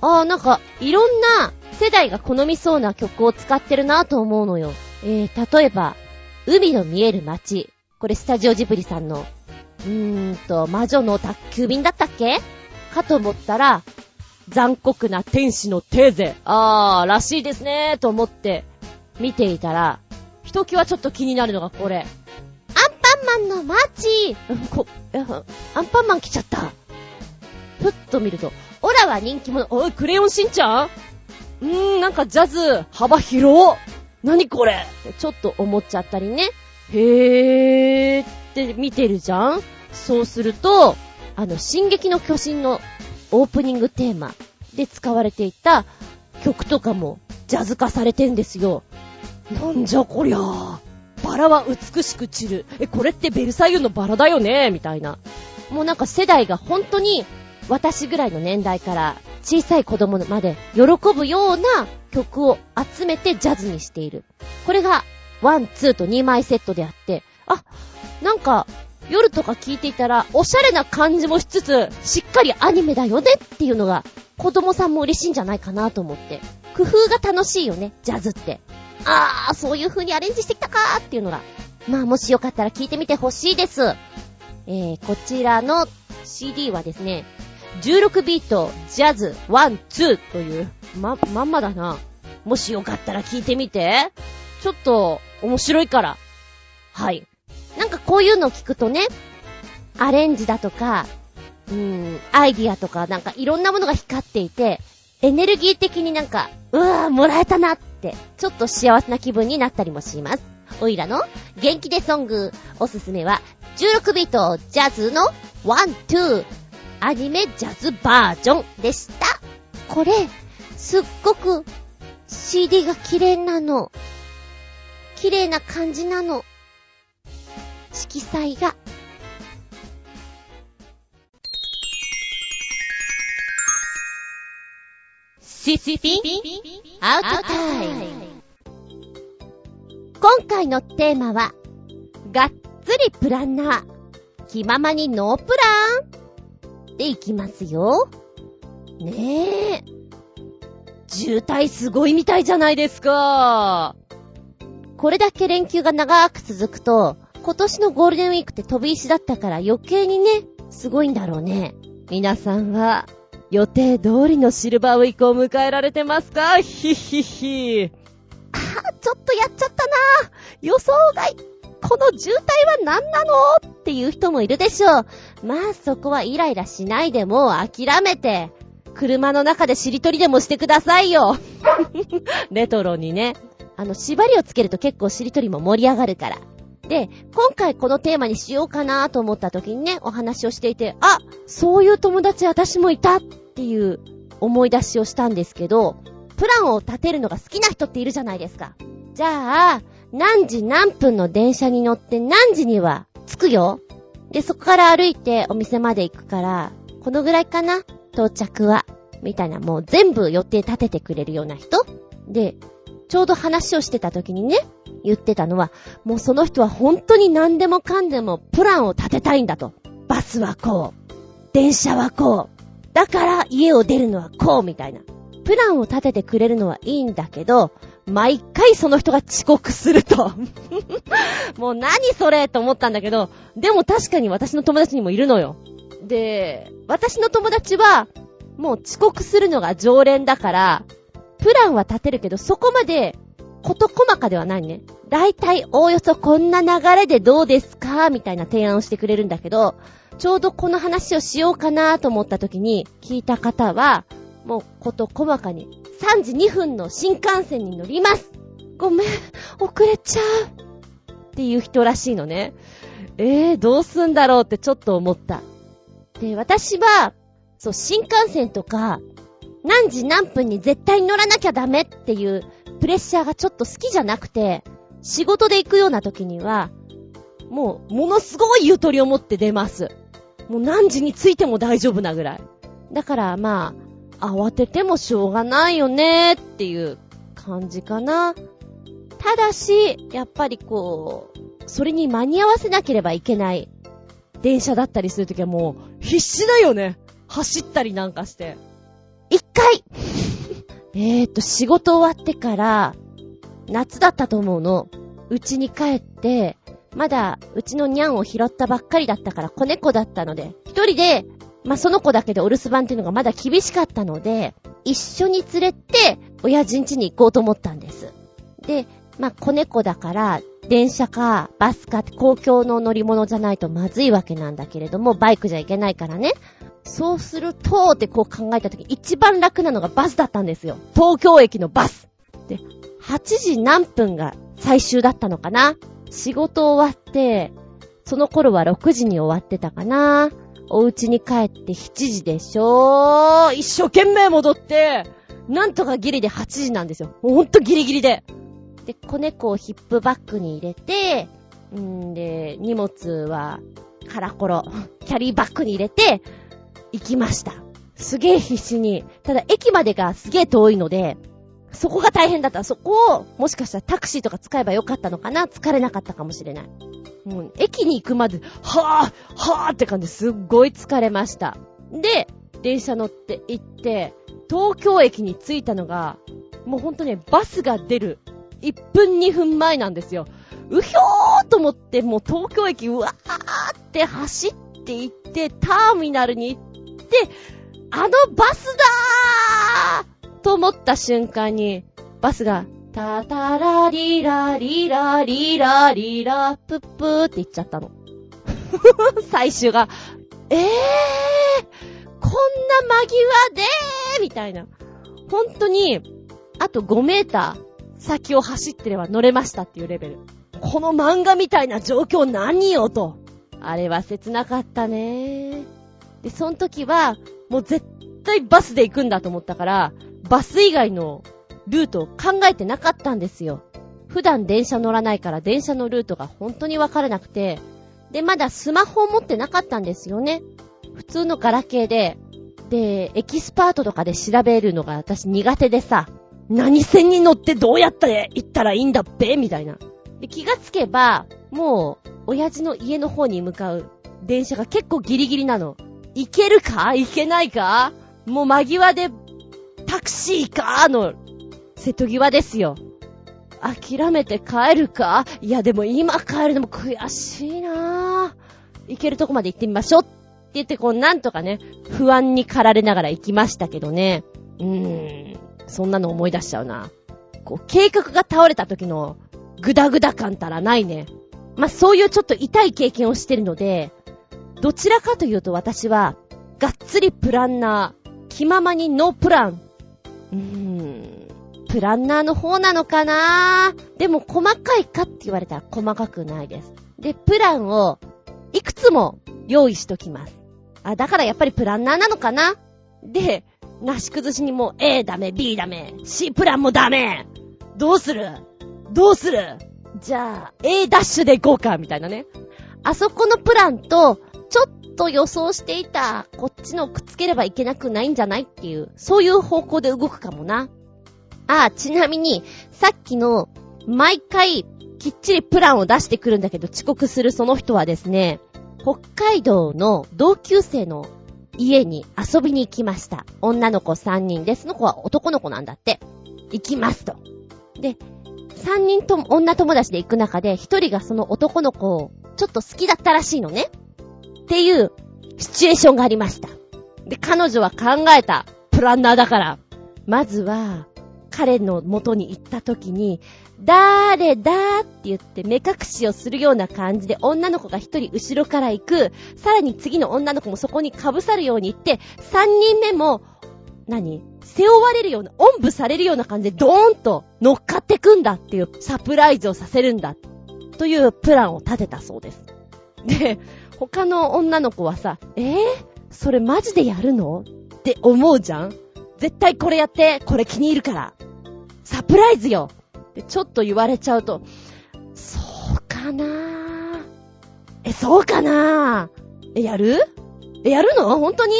[0.00, 4.72] あーなんか、いろんな世代が好みそうな曲を使ってるなぁと思うのよ。
[5.02, 5.96] えー、例えば、
[6.46, 7.70] 海の見える街。
[7.98, 9.24] これスタジオジブリさんの、
[9.80, 12.38] うーんと、魔女の宅急便だったっけ？
[12.92, 13.82] かと思ったら、
[14.48, 16.34] 残酷な天使のテーゼ。
[16.44, 18.64] あー、らしいですねーと思って
[19.18, 19.98] 見ていたら、
[20.44, 22.00] ひときわちょっと気になるのがこれ。
[22.00, 22.06] アン
[23.26, 24.36] パンマンのマーチ
[24.70, 24.86] こ、
[25.74, 26.58] アンパンマン来ちゃった。
[27.80, 29.66] ふっと見ると、オラは人気者。
[29.70, 30.90] おい、クレヨンしんちゃん？
[31.62, 33.76] うーん、なんかジャズ、幅広
[34.22, 34.86] 何これ？
[35.18, 36.50] ちょっと思っちゃったりね。
[36.92, 39.62] へーって見てるじゃん？
[39.92, 40.96] そうすると、
[41.34, 42.80] あの、進撃の巨人の
[43.32, 44.34] オープニングテーマ
[44.74, 45.84] で使われていた
[46.44, 48.82] 曲とかもジャズ化されてんですよ。
[49.50, 50.80] なんじゃこりゃあ。
[51.24, 52.66] バラは美しく散る。
[52.78, 54.70] え、これってベルサイユのばらだよね？
[54.70, 55.18] みたいな。
[55.70, 57.24] もうなんか世代が本当に
[57.68, 60.82] 私ぐらいの年代から小さい子供まで喜
[61.14, 61.64] ぶような
[62.12, 62.58] 曲を
[62.96, 64.24] 集めてジャズにしている。
[64.66, 65.04] これが
[65.46, 67.62] one, two と2枚セットであって、あ、
[68.22, 68.66] なんか
[69.08, 74.04] 夜とか聞いていたら、おしゃれな感じもしつつ、しっかりアニメだよねっていうのが、
[74.36, 76.40] 子供さんも嬉しいんじゃないかなと思って。
[76.76, 78.60] 工夫が楽しいよね、ジャズって。
[79.04, 81.40] あー、そういう風にアレンジしてきたかーっていうのが。
[81.88, 83.94] まあ、もしよかったら聞いてみてほしいです。
[84.66, 85.86] えー、こちらの
[86.24, 87.24] CD はですね、
[87.82, 91.96] 16ビート、ジャズ、 one, two という、ま、まんまだな。
[92.44, 94.12] もしよかったら聞いてみて。
[94.66, 96.16] ちょっと、面白いから。
[96.92, 97.24] はい。
[97.78, 99.06] なんかこういうの聞くとね、
[99.96, 101.06] アレンジだとか、
[101.70, 104.80] うん、アイディアとかなんかいろんなものが光っていて、
[105.22, 110.42] エネルギー的になんか、うわぁ、もらえたなって、ちょっと幸せな気分になったりもします。
[110.80, 111.22] おいらの
[111.58, 112.50] 元気でソング、
[112.80, 113.42] おすすめは、
[113.76, 115.28] 16ビートジャズの
[115.64, 116.44] ワン、ツー、
[116.98, 119.26] アニメジャズバージョンでした。
[119.86, 120.12] これ、
[120.76, 121.64] すっごく
[122.26, 123.92] CD が綺麗なの。
[125.26, 126.44] 綺麗な感じなの。
[127.92, 128.76] 色彩が。
[135.40, 136.22] シスピン
[137.00, 138.04] アウトタイム。
[140.20, 141.52] 今回のテーマは、
[142.30, 142.52] がっ
[142.84, 144.46] つりプランナー。
[144.46, 148.08] 気ままにノープランでいきますよ。
[149.00, 149.84] ねえ。
[151.08, 153.96] 渋滞すごいみたいじゃないですか。
[154.96, 160.30] これだけ連休が長く続くと、今年のゴールデンウィークって飛び石だったから余計にね、
[160.70, 161.74] すごいんだろうね。
[162.10, 163.06] 皆さんは、
[163.50, 166.58] 予定通りのシルバーウィークを迎えられてますか？
[166.60, 167.90] ひひひ。
[168.52, 169.92] あー、ちょっとやっちゃったな
[170.62, 171.36] 予想外
[171.82, 173.32] この渋滞は何なの？
[173.64, 175.06] っていう人もいるでしょう。
[175.44, 178.50] まあそこはイライラしないでも諦めて、
[178.94, 181.36] 車の中でしりとりでもしてくださいよ。
[182.50, 183.36] レトロにね。
[183.76, 186.38] あの、縛りをつけると結構しりとりも盛り上がるから。
[186.88, 194.00] で、今回このテーマにしようかなと思った時にね、お話をしていて、あ、そういう友達私もいたっていう
[194.40, 195.96] 思い出しをしたんですけど、
[196.36, 198.74] プランを立てるのが好きな人っているじゃないですか。
[199.14, 203.80] じゃあ、何時何分の電車に乗って何時には着くよ。
[204.30, 207.82] で、そこから歩いてお店まで行くから、このぐらいかな？
[208.12, 208.84] 到着は。
[209.22, 211.84] みたいな、もう全部予定立ててくれるような人
[212.28, 212.54] で、
[213.08, 214.58] ちょうど話をしてた時にね、
[215.04, 215.70] 言ってたのは、
[216.04, 219.72] もうその人は本当に何でもかんでもプランを立てたいんだと。
[220.08, 221.52] バスはこう。
[221.52, 222.94] 電車はこう。
[222.94, 225.00] だから家を出るのはこうみたいな。
[225.44, 227.70] プランを立ててくれるのはいいんだけど、
[228.06, 230.32] 毎回その人が遅刻すると。
[231.56, 235.56] もう何それと思ったんだけど、でも確かに私の友達にもいるのよ。
[236.02, 238.08] で、私の友達は、
[238.56, 240.84] もう遅刻するのが常連だから、
[241.46, 243.16] プランは立てるけど、そこまで、
[243.62, 244.80] こと細かではないね。
[245.08, 249.76] だいたいおおよそこんな流れでどうですかみたいな提案をしてくれるんだけど、
[250.18, 254.06] ちょうどこの話をしようかなと思った時に聞いた方は、
[254.44, 255.68] もうこと細かに
[256.00, 258.28] 3時2分の新幹線に乗ります
[258.76, 259.06] ごめん、
[259.60, 262.54] 遅れちゃうっていう人らしいのね。
[263.18, 265.42] えー、どうすんだろうってちょっと思った。
[266.20, 267.12] で、私は、
[267.56, 269.00] そう、新幹線とか、
[269.66, 272.44] 何時何分に絶対乗らなきゃダメっていう
[272.80, 274.62] プレッシャーがちょっと好きじゃなくて、
[275.02, 276.70] 仕事で行くような時には、
[277.50, 279.90] もう、ものすごいゆとりを持って出ます。
[280.48, 282.40] もう何時に着いても大丈夫なぐらい。
[282.92, 283.74] だからま
[284.20, 286.98] あ、慌ててもしょうがないよねっていう
[287.34, 288.34] 感じかな。
[289.18, 293.68] ただし、やっぱりこう、それに間に合わせなければいけない
[294.42, 296.96] 電車だったりするときはもう必死だよね。
[297.26, 298.56] 走ったりなんかして。
[299.30, 299.84] 一回
[300.94, 302.94] えーと、仕事終わってから、
[303.68, 304.88] 夏だったと思うの。
[305.28, 306.56] うちに帰って、
[306.94, 311.26] まだ、うちのニャンを拾ったばっかりだったから子猫だったので、一人で、
[311.64, 318.12] まあ、その子だけでお留守番っていうのがまだ厳しかったので、一緒に連れて、親人家に行こうと思ったんです。
[318.66, 318.86] で、
[319.18, 326.32] まあ、子猫だから、電車か、バスか、公共の乗り物じゃないとまずいわけなんだけれども、バイクじゃいけないからね。
[326.84, 330.76] そうすると、ってこう考えたとき、一番楽なのがバスだったんですよ。
[330.94, 332.08] 東京駅のバス。
[332.48, 332.58] で、
[333.02, 335.76] 8時何分が最終だったのかな
[336.10, 337.52] 仕事終わって、
[338.04, 340.30] その頃は6時に終わってたかな
[340.68, 345.04] お家に帰って7時でしょ一生懸命戻って、
[345.48, 347.14] なんとかギリで8時なんですよ。
[347.22, 348.24] ほんとギリギリで。
[348.86, 351.28] で、子猫をヒップバッグに入れて、
[351.74, 353.60] んで、荷物は
[354.08, 354.64] カラコロ、
[355.04, 356.22] キャリーバッグに入れて、
[356.92, 357.52] 行きました。
[357.96, 359.04] すげえ必死に。
[359.22, 361.16] ただ、駅までがすげえ遠いので、
[361.72, 362.62] そこが大変だった。
[362.62, 365.46] そこを、もしかしたらタクシーとか使えばよかったのかな？
[365.46, 366.70] 疲れなかったかもしれない。
[367.24, 371.56] もう、駅に行くまで、はぁ、はぁって感じですっごい疲れました。
[371.90, 372.28] で、
[372.62, 374.14] 電車乗って行って、
[374.48, 376.18] 東京駅に着いたのが、
[376.64, 378.18] もうほんとね、バスが出る
[378.62, 380.26] 1分2分前なんですよ。
[380.70, 387.28] うひょーと思って、もう東京駅うわーって走って行って、ターミナルに行って、
[387.90, 391.84] あのバスだーと思った瞬間に、
[392.20, 397.90] バスが、タタラリラリラリラリラ、プップーって言っちゃったの。
[399.30, 399.88] 最終が、
[400.50, 400.60] えー、
[402.20, 402.32] こん
[402.88, 404.66] な間際でーみたいな。
[405.30, 406.00] 本当に、
[406.58, 407.65] あと5メーター
[408.06, 410.18] 先を走ってれば乗れましたっていうレベル。
[410.60, 413.18] この漫画みたいな状況何よと。
[413.60, 415.62] あれは切なかったね
[416.22, 417.16] で、その時は、
[417.50, 417.84] もう絶
[418.24, 419.92] 対バスで行くんだと思ったから、
[420.28, 421.22] バス以外の
[421.66, 423.62] ルートを考えてなかったんですよ。
[424.08, 427.58] 普段電車乗らないから電車のルートが本当にわからなくて、
[428.12, 430.42] で、まだスマホを持ってなかったんですよね。
[430.94, 432.16] 普通のガラケーで、
[432.70, 436.08] で、エキスパートとかで調べるのが私苦手でさ、
[436.48, 439.36] 何線に乗ってどうやって行ったらいいんだっぺ？
[439.36, 439.78] みたいな。
[440.20, 443.90] で、気がつけば、もう、親父の家の方に向かう
[444.22, 445.76] 電車が結構ギリギリなの。
[446.14, 446.94] 行けるか？
[446.94, 447.92] 行けないか？
[448.26, 449.10] もう間際で
[449.86, 450.88] タクシーか？
[450.88, 451.14] の、
[451.76, 452.74] 瀬戸際ですよ。
[453.60, 455.24] 諦めて帰るか？
[455.40, 458.88] いやでも今帰るのも悔しいなぁ。
[458.88, 460.10] 行けるとこまで行ってみましょうって
[460.54, 461.58] 言ってこうなんとかね、
[461.90, 464.24] 不安に駆られながら行きましたけどね。
[464.58, 466.90] うーん、そんなの思い出しちゃうな。
[467.44, 469.16] こう、計画が倒れた時の
[469.60, 471.06] グダグダ感たらないね。
[471.56, 473.90] まあ、そういうちょっと痛い経験をしてるので、
[474.60, 476.16] どちらかというと私は、
[476.58, 479.60] がっつりプランナー、気ままにノープラン
[480.32, 481.26] うーん。
[481.68, 486.72] プランナーの方なのかなでも細かいかって言われたら細かくないです。
[486.98, 487.98] で、プランを
[488.52, 490.38] いくつも用意しときます。
[490.82, 492.54] あ、だからやっぱりプランナーなのかな
[493.02, 493.44] で、
[493.82, 497.26] なし崩しにも A ダメ、B ダメ、C プランもダメ
[497.76, 498.28] どうする？
[498.92, 499.58] どうする？
[500.00, 502.26] じゃあ、A ダッシュで行こうかみたいなね。
[502.82, 510.68] あそこのプランと、ちょっと予想していた、こっちのくっつければいけなくないんじゃないっていう、そういう方向で動くかもな。
[511.46, 513.48] あ、ちなみに、さっきの、
[513.86, 514.64] 毎回、
[514.98, 518.40] きっちりプランを出してくるんだけど遅刻するその人はですね、
[518.80, 521.06] 北海道の同級生の
[521.58, 523.24] 家に遊びに行きました。
[523.40, 526.00] 女の子3人で、その子は男の子なんだって。
[526.50, 527.16] 行きますと。
[527.80, 527.96] で、
[528.56, 533.70] 3人とも女友達で行く中で、1人がその男の子をちょっと好きだったらしいのね。
[534.42, 534.92] っていう
[535.38, 536.48] シチュエーションがありました。
[537.06, 538.46] で、彼女は考えた。
[538.70, 539.58] プランナーだから。
[540.06, 540.86] まずは、
[541.30, 543.20] 彼の元に行った時に、
[543.60, 549.12] だーれだーって言って目隠しをするような感じで女の子が一人後ろから行く。
[549.36, 553.22] さらに次の女の子もそこに被さるように行って、三人目も、
[553.88, 554.22] 何？
[554.42, 560.16] 背負われるような、おんぶされるような感じでドーンと乗っかってくんだっていうサプライズをさせるんだ。
[560.78, 562.44] というプランを立てたそうです。
[563.06, 563.38] で、
[563.78, 565.56] 他の女の子はさ、えー、
[566.10, 567.44] それマジでやるの？
[567.76, 568.74] って思うじゃん
[569.18, 571.14] 絶対これやって、これ気に入るから。
[571.84, 572.68] サプライズよ
[573.20, 574.42] ってちょっと言われちゃうと、
[575.14, 575.40] そ
[575.74, 576.28] うかなぁ。
[577.84, 579.50] え、そうかなぁ。
[579.54, 580.00] え、やる？
[580.64, 581.18] え、やるの？
[581.18, 581.54] 本当に？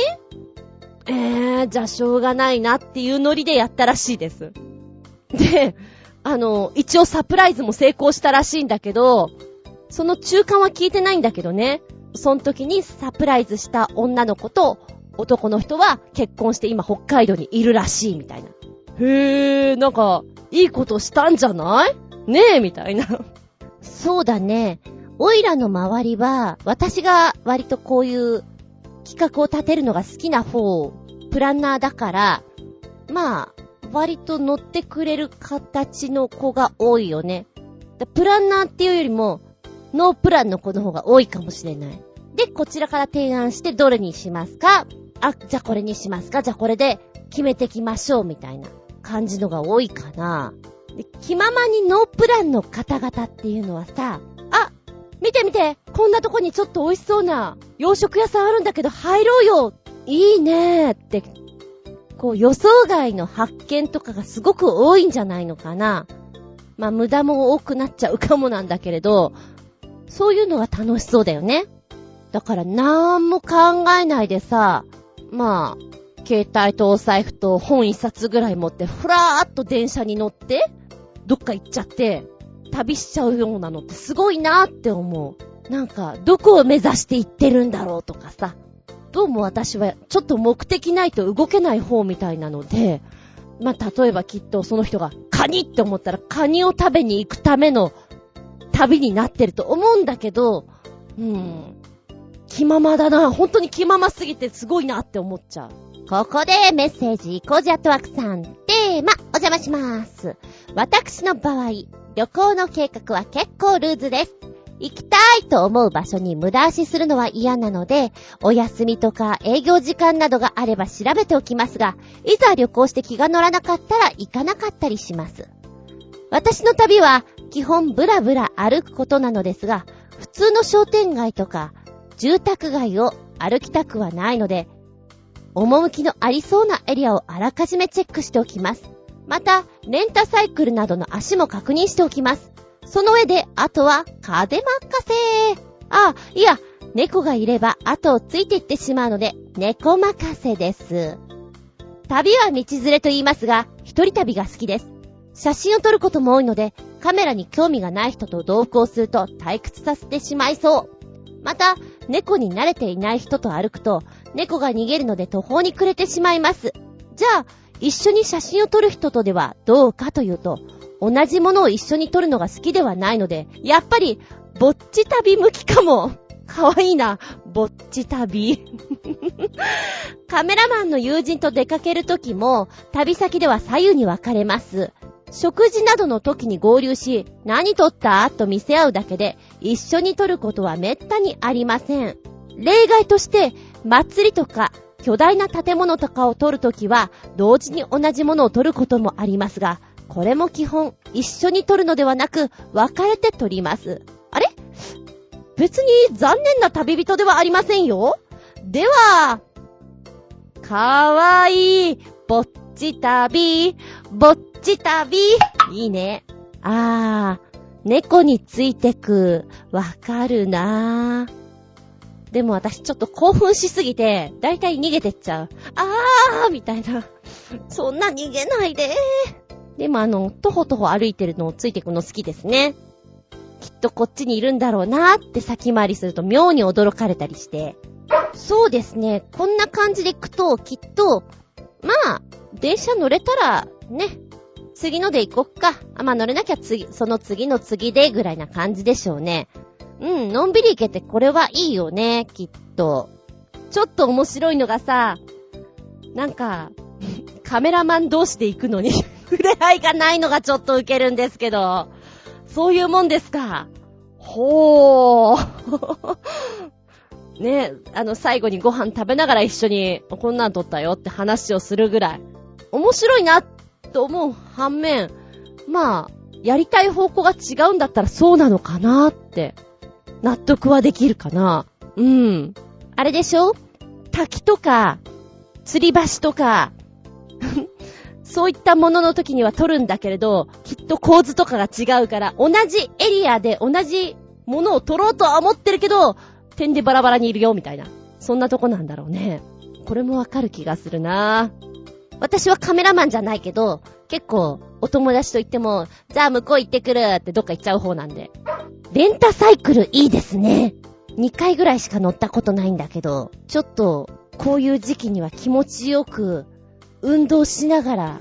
[1.07, 4.53] えー、じゃあしょうがないなっていうノリでやったらしいです。
[5.31, 5.77] で、
[6.25, 9.31] あの、一応サプライズも成功したらしいんだけど、
[9.89, 11.81] その中間は聞いてないんだけどね。
[12.15, 14.79] その時にサプライズした女の子と
[15.17, 18.49] 男の人は結婚して今北海道にいるらしいみたいな。
[18.99, 20.25] へー、なんか、
[20.57, 21.97] いいことしたんじゃない？
[22.27, 23.07] ねえ、みたいな。
[23.83, 24.81] そうだね。
[25.19, 28.43] オイラの周りは、私が割とこういう
[29.05, 30.93] 企画を立てるのが好きな方、
[31.31, 32.43] プランナーだから、
[33.13, 33.55] まあ、
[33.93, 37.47] 割と乗ってくれる形の子が多いよね。
[38.15, 39.41] プランナーっていうよりも、
[39.93, 42.03] ノープランの子の方が多いかもしれない。
[42.35, 44.87] で、こちらから提案してどれにしますか？
[45.21, 46.43] あ、じゃあこれにしますか？
[46.43, 46.99] じゃあこれで
[47.31, 48.69] 決めてきましょうみたいな
[49.07, 50.53] 感じのが多いかな。
[50.97, 54.73] で、気ままにノープランの方々っていうのはさ、あ、
[55.21, 59.73] 見て見てこんなとこにちょっと美味しそうな洋食屋さんあるんだけど入ろうよ
[60.07, 61.23] いいねーって、
[62.19, 66.07] こう予想外の発見とかがすごく多いんじゃないのかな。
[66.77, 69.33] まあ無駄も多くなっちゃうかもなんだけれど、
[70.09, 71.65] そういうのが楽しそうだよね。
[72.33, 74.85] だからなんも考えないでさ、
[75.31, 75.97] まあ、
[76.27, 80.69] 携帯とお財布と本一冊ぐらい持ってふらーっと電車に乗って、
[81.27, 82.27] どっか行っちゃって、
[82.73, 85.37] 旅しちゃうようなのってすごいなーって思
[85.69, 85.73] う。
[85.73, 88.57] なんか、どこを目指して行ってるんだろうとかさ。
[89.13, 93.01] どうも私はちょっと目的ないと動けない方みたいなので、
[93.63, 97.93] まあ、例えばきっとその人がカニって思ったらカニを食べに行くための
[98.73, 100.67] 旅になってると思うんだけど、
[101.19, 101.77] うん。
[102.47, 103.33] 気ままだな。
[103.33, 105.71] 本当に気まますぎてすごいなって思っちゃう。
[106.09, 110.37] ここでメッセージ、コジャットワークさん、テーマ、お邪魔します。
[110.77, 111.71] 私の場合、
[112.15, 114.37] 旅行の計画は結構ルーズです。
[114.79, 125.49] 行きたいと思う場所に無駄足するのは嫌なので、お休みとか営業時間などがあれば調べておきますが、いざ旅行して気が乗らなかったら行かなかったりします。
[126.31, 129.85] 私の旅は基本ブラブラ歩くことなのですが、
[130.21, 131.73] 普通の商店街とか
[132.17, 134.69] 住宅街を歩きたくはないので、
[135.63, 138.91] 趣のありそうなエリアをあらかじめチェックしておきます。
[139.27, 142.53] また、レンタサイクルなどの足も確認しておきます。
[142.85, 144.65] その上で、あとは風任
[145.05, 145.61] せ。
[145.91, 146.59] あ、いや、
[146.95, 151.19] 猫がいれば後をついていってしまうので、猫任せです。
[152.09, 154.89] 旅は道連れと言いますが、一人旅が好きです。
[155.35, 160.97] 写真を撮ることも多いので、カメラに興味がない人と同行すると退屈させてしまいそう。
[161.43, 161.77] また、
[162.09, 164.03] 猫に慣れていない人と歩くと、
[164.37, 166.73] 猫が逃げるので途方に暮れてしまいます。
[167.17, 167.47] じゃあ、
[167.81, 170.59] 一緒に写真を撮る人とではどうかというと、
[171.01, 174.21] 同じものを一緒に撮るのが好きではないので、やっぱり、
[174.59, 176.13] ぼっち旅向きかも。
[176.47, 177.19] かわいいな。
[177.53, 178.65] ぼっち旅。
[180.29, 184.93] カメラマンの友人と出かけるときも、旅先では左右に分かれます。
[185.33, 188.31] 食事などの時に合流し、何撮った？
[188.31, 192.17] と見せ合うだけで、一緒に撮ることは滅多にありません。
[192.57, 193.53] 例外として、
[193.87, 194.73] 祭りとか
[195.03, 199.79] 巨大な建物とかを撮るときは、同時に同じものを撮ることもありますが、
[200.09, 204.03] これも基本、一緒に撮るのではなく、分かれて撮ります。
[204.33, 204.49] あれ？
[205.57, 208.19] 別に残念な旅人ではありませんよ。
[208.65, 209.41] では、
[210.63, 213.77] かわいい、ぼっち旅、
[214.11, 215.19] ぼっち旅。
[215.73, 216.25] いいね。
[216.63, 221.46] あー、猫についてく、わかるなー。
[222.33, 225.49] でも私ちょっと興奮しすぎて、だいたい逃げてっちゃう。
[225.75, 227.07] あーみたいな。
[227.69, 228.91] そんな逃げないで
[229.79, 232.75] でもあの、とほとほ歩いてるのをついてくの好きですね。
[233.61, 237.77] きっとこっちにいるんだろうなーって先回りすると妙に驚かれたりして。
[238.35, 239.25] そうですね。
[239.37, 241.25] こんな感じで行くと、きっと、
[241.83, 242.23] まあ、
[242.55, 244.19] 電車乗れたら、ね、
[244.75, 245.81] 次ので行こっか。
[245.95, 249.49] あ、まあ乗れなきゃ次、その次の次でぐらいな感じでしょうね。
[250.01, 253.09] うん、のんびり行けてこれはいいよね、きっと。
[253.71, 255.17] ちょっと面白いのがさ、
[256.15, 256.71] なんか、
[257.45, 258.93] カメラマン同士で行くのに
[259.31, 261.89] 触れ合いがないのがちょっとウケるんですけど、
[262.47, 263.69] そういうもんですか。
[264.19, 266.19] ほー。
[267.41, 272.21] ね、あの、最後にご飯食べながら一緒に、こんなん撮ったよって話をするぐらい、
[272.73, 273.43] 面白いな、
[273.93, 275.11] と思う反面、
[275.69, 279.55] まあ、やりたい方向が違うんだったらそうなのかなって
[280.23, 281.67] 納得はできるかな？
[281.97, 282.55] うん。
[282.97, 283.55] あれでしょ？
[284.11, 284.99] 滝とか、
[285.65, 286.73] 吊り橋とか、
[288.25, 296.17] そういったものの時には撮るんだけれど、きっと構図とかが違うから、同じエリアで同じものを撮ろうとは思ってるけど、
[296.57, 297.87] 点でバラバラにいるよ、みたいな。
[298.19, 299.43] そんなとこなんだろうね。
[299.85, 301.51] これもわかる気がするな
[302.19, 308.31] 私はカメラマンじゃないけど、結構、お友達と言っても、じゃあ向こう行ってくるってどっか行っちゃう方なんで。
[308.93, 310.75] レンタサイクルいいですね。
[311.17, 316.47] 2回ぐらいしか乗ったことないんだけど、ちょっと、こういう時期には気持ちよく、
[317.03, 318.21] 運動しながら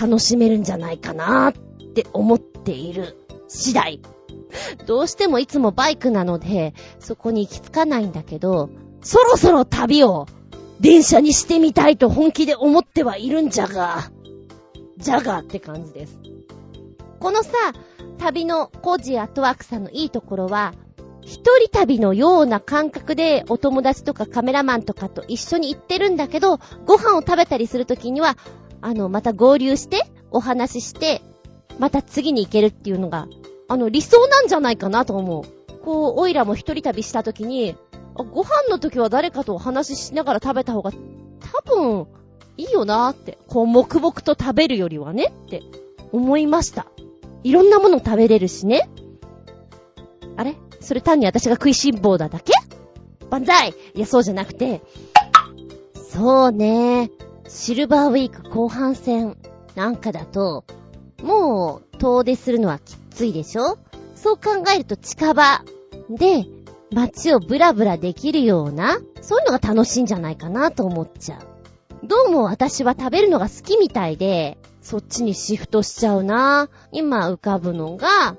[0.00, 1.52] 楽しめるんじゃないかなっ
[1.94, 3.16] て思っている
[3.48, 4.00] 次第。
[4.86, 8.70] どうしてもいつもバイクなので、そこに行き着かないんだけど、
[9.02, 10.26] そろそろ旅を
[10.80, 14.10] 電車にしてみたいと本気で思ってはいるんじゃが、
[15.00, 16.18] じゃがって感じです。
[17.18, 17.50] このさ、
[18.18, 20.74] 旅のコージーアットワークさんのいいところは、
[21.22, 28.36] 一人旅のような感覚でお友達とかカメラマンとかと一緒に行ってるんだけど、ご飯を食べたりするときには、
[28.80, 31.22] あの、また合流して、お話しして、
[31.78, 33.26] また次に行けるっていうのが、
[33.68, 35.80] あの、理想なんじゃないかなと思う。
[35.84, 37.76] こう、オイラも一人旅したときに、
[38.14, 42.06] ご飯の時は誰かとお話ししながら食べた方が、多分、
[42.60, 43.38] いいよなーって。
[43.48, 45.62] こう、黙々と食べるよりはねって
[46.12, 46.86] 思いました。
[47.42, 48.90] いろんなもの食べれるしね。
[50.36, 50.56] あれ？
[50.80, 52.52] それ単に私が食いしん坊だだけ？
[53.30, 54.82] 万歳いや、そうじゃなくて、
[56.10, 57.10] そうね。
[57.48, 59.36] シルバーウィーク後半戦
[59.74, 60.64] なんかだと、
[61.22, 63.78] もう遠出するのはきついでしょ？
[64.14, 65.64] そう考えると近場
[66.10, 66.44] で
[66.92, 71.49] 街をブラブラできるような、そういうのが楽しいんじゃないかなと思っちゃう。
[72.10, 76.68] どうも私は食べるのが好きみたいで、そっちにシフトしちゃうな。
[76.90, 78.36] 今浮かぶのが、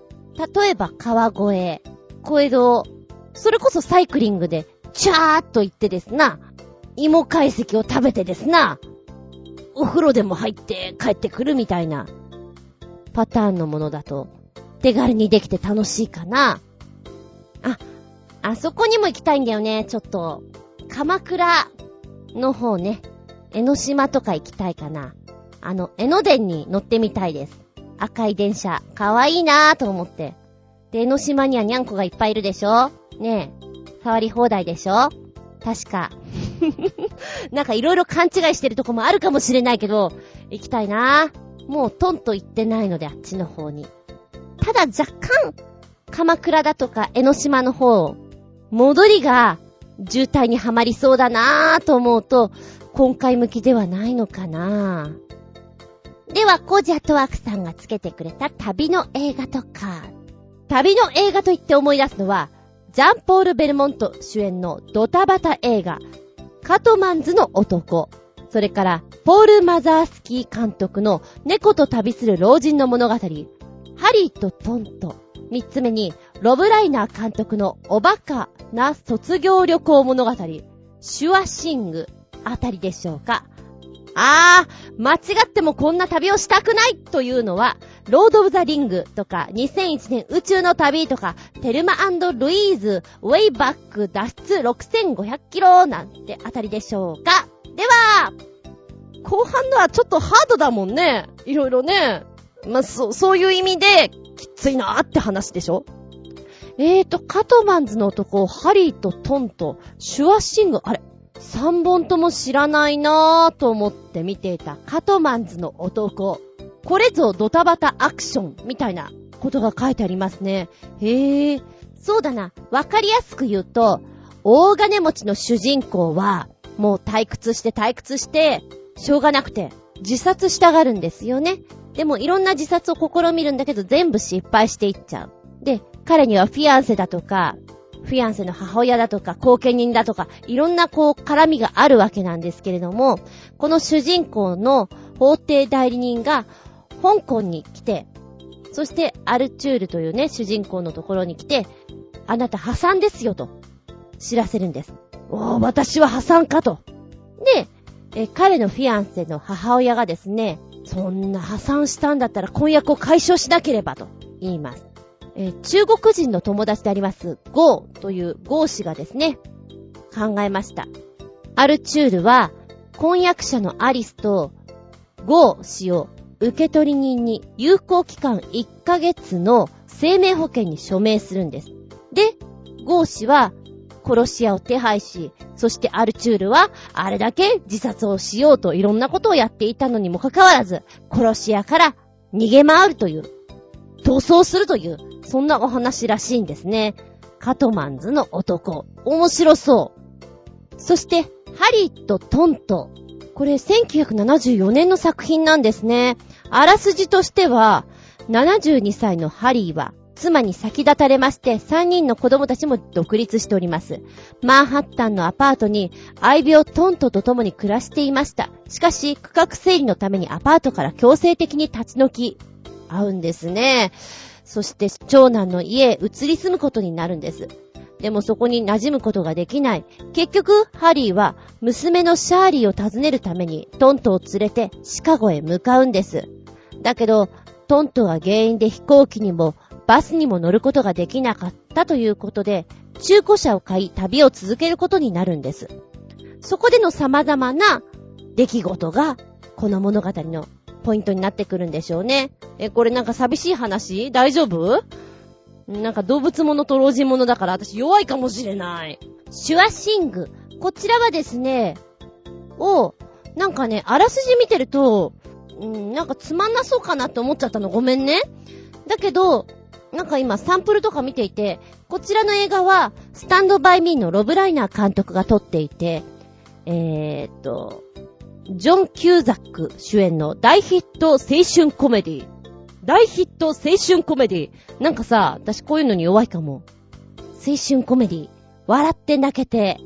[0.54, 1.82] 例えば川越、
[2.22, 2.84] 小江戸、
[3.34, 6.38] それこそサイクリングで、チャーっと行ってですな、
[6.98, 8.78] 芋解析を食べてですな、
[9.74, 12.08] お風呂でも入って帰ってくるみたいな、
[13.14, 14.28] パターンのものだと、
[14.82, 16.60] 手軽にできて楽しいかな。
[17.64, 17.78] あ、
[18.42, 20.44] あそこにも行きたいんだよね、ちょっと。
[20.90, 21.70] 鎌倉
[22.36, 23.02] の方ね。
[23.54, 25.14] 江ノ島とか行きたいかな。
[25.62, 27.60] あの、江ノ電に乗ってみたいです。
[27.98, 28.82] 赤い電車。
[28.96, 30.34] かわいいなぁと思って。
[30.92, 32.92] で、江ノ島にはニャンコがいっぱいいるでしょ？
[33.20, 34.04] ねえ。
[34.04, 35.10] 触り放題でしょ？
[35.64, 36.10] 確か。
[37.52, 40.12] なんかいろいろ勘違いしてるとこもあるかもしれないけど、
[40.50, 41.68] 行きたいなぁ。
[41.68, 43.86] もうトンと行ってないのであっちの方に。
[44.60, 45.54] ただ若干、
[46.10, 48.16] 鎌倉だとか江ノ島の方
[48.72, 49.58] 戻りが
[50.10, 52.52] 渋滞にはまりそうだなぁと思うと、
[52.94, 55.12] 今回向きではないのかな
[56.34, 60.04] では、コジアットワークさんがつけてくれた旅の映画とか。
[60.68, 62.50] 旅の映画と言って思い出すのは、
[62.94, 66.00] ジャンポール・ベルモント主演のドタバタ映画、
[66.64, 68.10] カトマンズの男。
[68.50, 75.16] それから、ポール・マザースキー監督の猫と旅する老人の物語、ハリーとトント。
[75.50, 80.32] 三つ目に、ロブライナー監督のおバカな卒業旅行物語、
[81.02, 82.08] シュアシング
[82.44, 83.46] あたりでしょうか。
[84.14, 87.78] あー、間違ってもこんな旅をしたくないというのは、
[88.10, 97.48] ロード・オブ・ザ・リングとか、2001年宇宙の旅とか、テルマルイーズ、ウェイバック脱出6500キロなんてあたりでしょうか。
[97.76, 98.34] では、
[99.24, 101.28] 後半のはちょっとハードだもんね。
[101.46, 102.24] いろいろね。
[102.68, 105.86] まあ、そ、そういう意味で、きついなーって話でしょ
[106.78, 111.02] えーと、カトマンズの男、ハリーとトンと、シュアシング、あれ、
[111.42, 116.40] 3本とも知らないなぁと思って見ていたカトマンズの男。
[116.86, 120.70] これぞドタバタアクションみたいなことが書いてありますね。
[121.00, 121.62] へえ。
[122.00, 122.54] そうだな。
[122.70, 124.02] わかりやすく言うと、
[124.44, 128.64] 大金持ちの主人公は、もう退屈して退屈して、
[128.96, 131.60] しょうがなくて、自殺したがるんですよね。
[131.94, 135.32] でもいろんな自殺を試みるんだけど全部失敗していっちゃう。
[135.64, 137.56] で、彼にはフィアンセだとか、
[138.04, 143.20] フィアンセの母親だとか、後見人だとか、いろんなこう絡みがあるわけなんですけれども、
[143.58, 144.90] この主人公の
[145.20, 146.46] 法廷代理人が
[147.02, 148.08] 香港に来て、
[148.72, 151.68] そしてアルチュールというね、主人公のところに来て、
[152.28, 153.62] あなた破産ですよと
[154.18, 154.94] 知らせるんです。
[155.30, 156.80] おー、私は破産かと。
[157.56, 157.68] で、
[158.16, 164.08] え彼のフィアンセの母親がですね、そんな破産したんだったら婚約を解消しなければと
[164.40, 164.91] 言います。
[165.36, 169.38] えー、中国人の友達であります、ゴーというゴー氏がですね、
[170.14, 170.88] 考えました。
[171.56, 172.52] アルチュールは、
[172.98, 174.52] 婚約者のアリスと、
[175.26, 176.10] ゴー氏を
[176.40, 181.72] 受取人に有効期間1ヶ月の生命保険に署名するんです。
[182.12, 182.36] で、
[182.84, 183.54] ゴー氏は
[184.04, 191.96] 殺し屋を手配し、そしてアルチュールはあれだけ自殺をしようといろんなことをやっていたのにもかかわらず、殺し屋から
[192.34, 193.24] 逃げ回るという、
[194.04, 196.96] 逃走するという、そんなお話らしいんですね。
[197.40, 198.86] カトマンズの男。
[199.06, 200.82] 面白そう。
[200.82, 201.24] そして、
[201.56, 202.90] ハリーとトント。
[203.34, 206.18] これ1974年の作品なんですね。
[206.50, 207.86] あらすじとしては、
[208.30, 214.02] 72歳のハリーは妻に先立たれまして、3人の子供たちも独立しております。
[214.44, 218.52] マンハッタンのアパートに、愛病トントと共に暮らしていました。
[218.70, 222.38] しかし、区画整理のためにアパートから強制的に立ち退き、
[222.92, 223.92] 会うんですね。
[224.44, 227.48] そして、長男の家へ移り住むことになるんです。
[228.00, 229.86] でもそこに馴染むことができない。
[230.14, 236.28] 結局、ハリーは娘のシャーリーを訪ねるためにトントを連れてシカゴへ向かうんです。
[236.82, 237.30] だけど、
[237.68, 239.56] トントが原因で飛行機にも
[239.88, 242.66] バスにも乗ることができなかったということで、
[243.02, 245.70] 中古車を買い旅を続けることになるんです。
[246.42, 247.84] そこでの様々な
[248.36, 249.16] 出来事が、
[249.56, 250.48] この物語の
[250.82, 252.32] ポイントになってくるんでしょうね。
[252.58, 254.12] え、これなんか寂しい話？
[254.12, 254.84] 大丈夫？
[255.68, 259.00] なんか動物物と老人物だから私弱いかもしれない。
[259.30, 260.30] シュアシング。
[260.60, 261.76] こちらはですね、
[262.60, 262.94] を、
[263.36, 265.14] なんかね、あらすじ見てると、
[265.60, 267.70] うん、なんかつまんなそうかなって思っちゃったの。
[267.70, 268.22] ごめんね。
[268.88, 269.48] だけど、
[269.94, 276.04] なんか今サンプルとか見ていて、こちらの映画は、スタンドバイミーのロブライナー監督が撮っていて、
[276.66, 277.84] えー、っと、
[278.54, 282.28] ジョン・キューザック主演の大ヒット青春コメディ。
[282.84, 284.50] 大ヒット青春コメディ。
[284.80, 286.64] なんかさ、私こういうのに弱いかも。
[287.48, 288.30] 青春コメディ。
[288.68, 289.78] 笑って泣けて、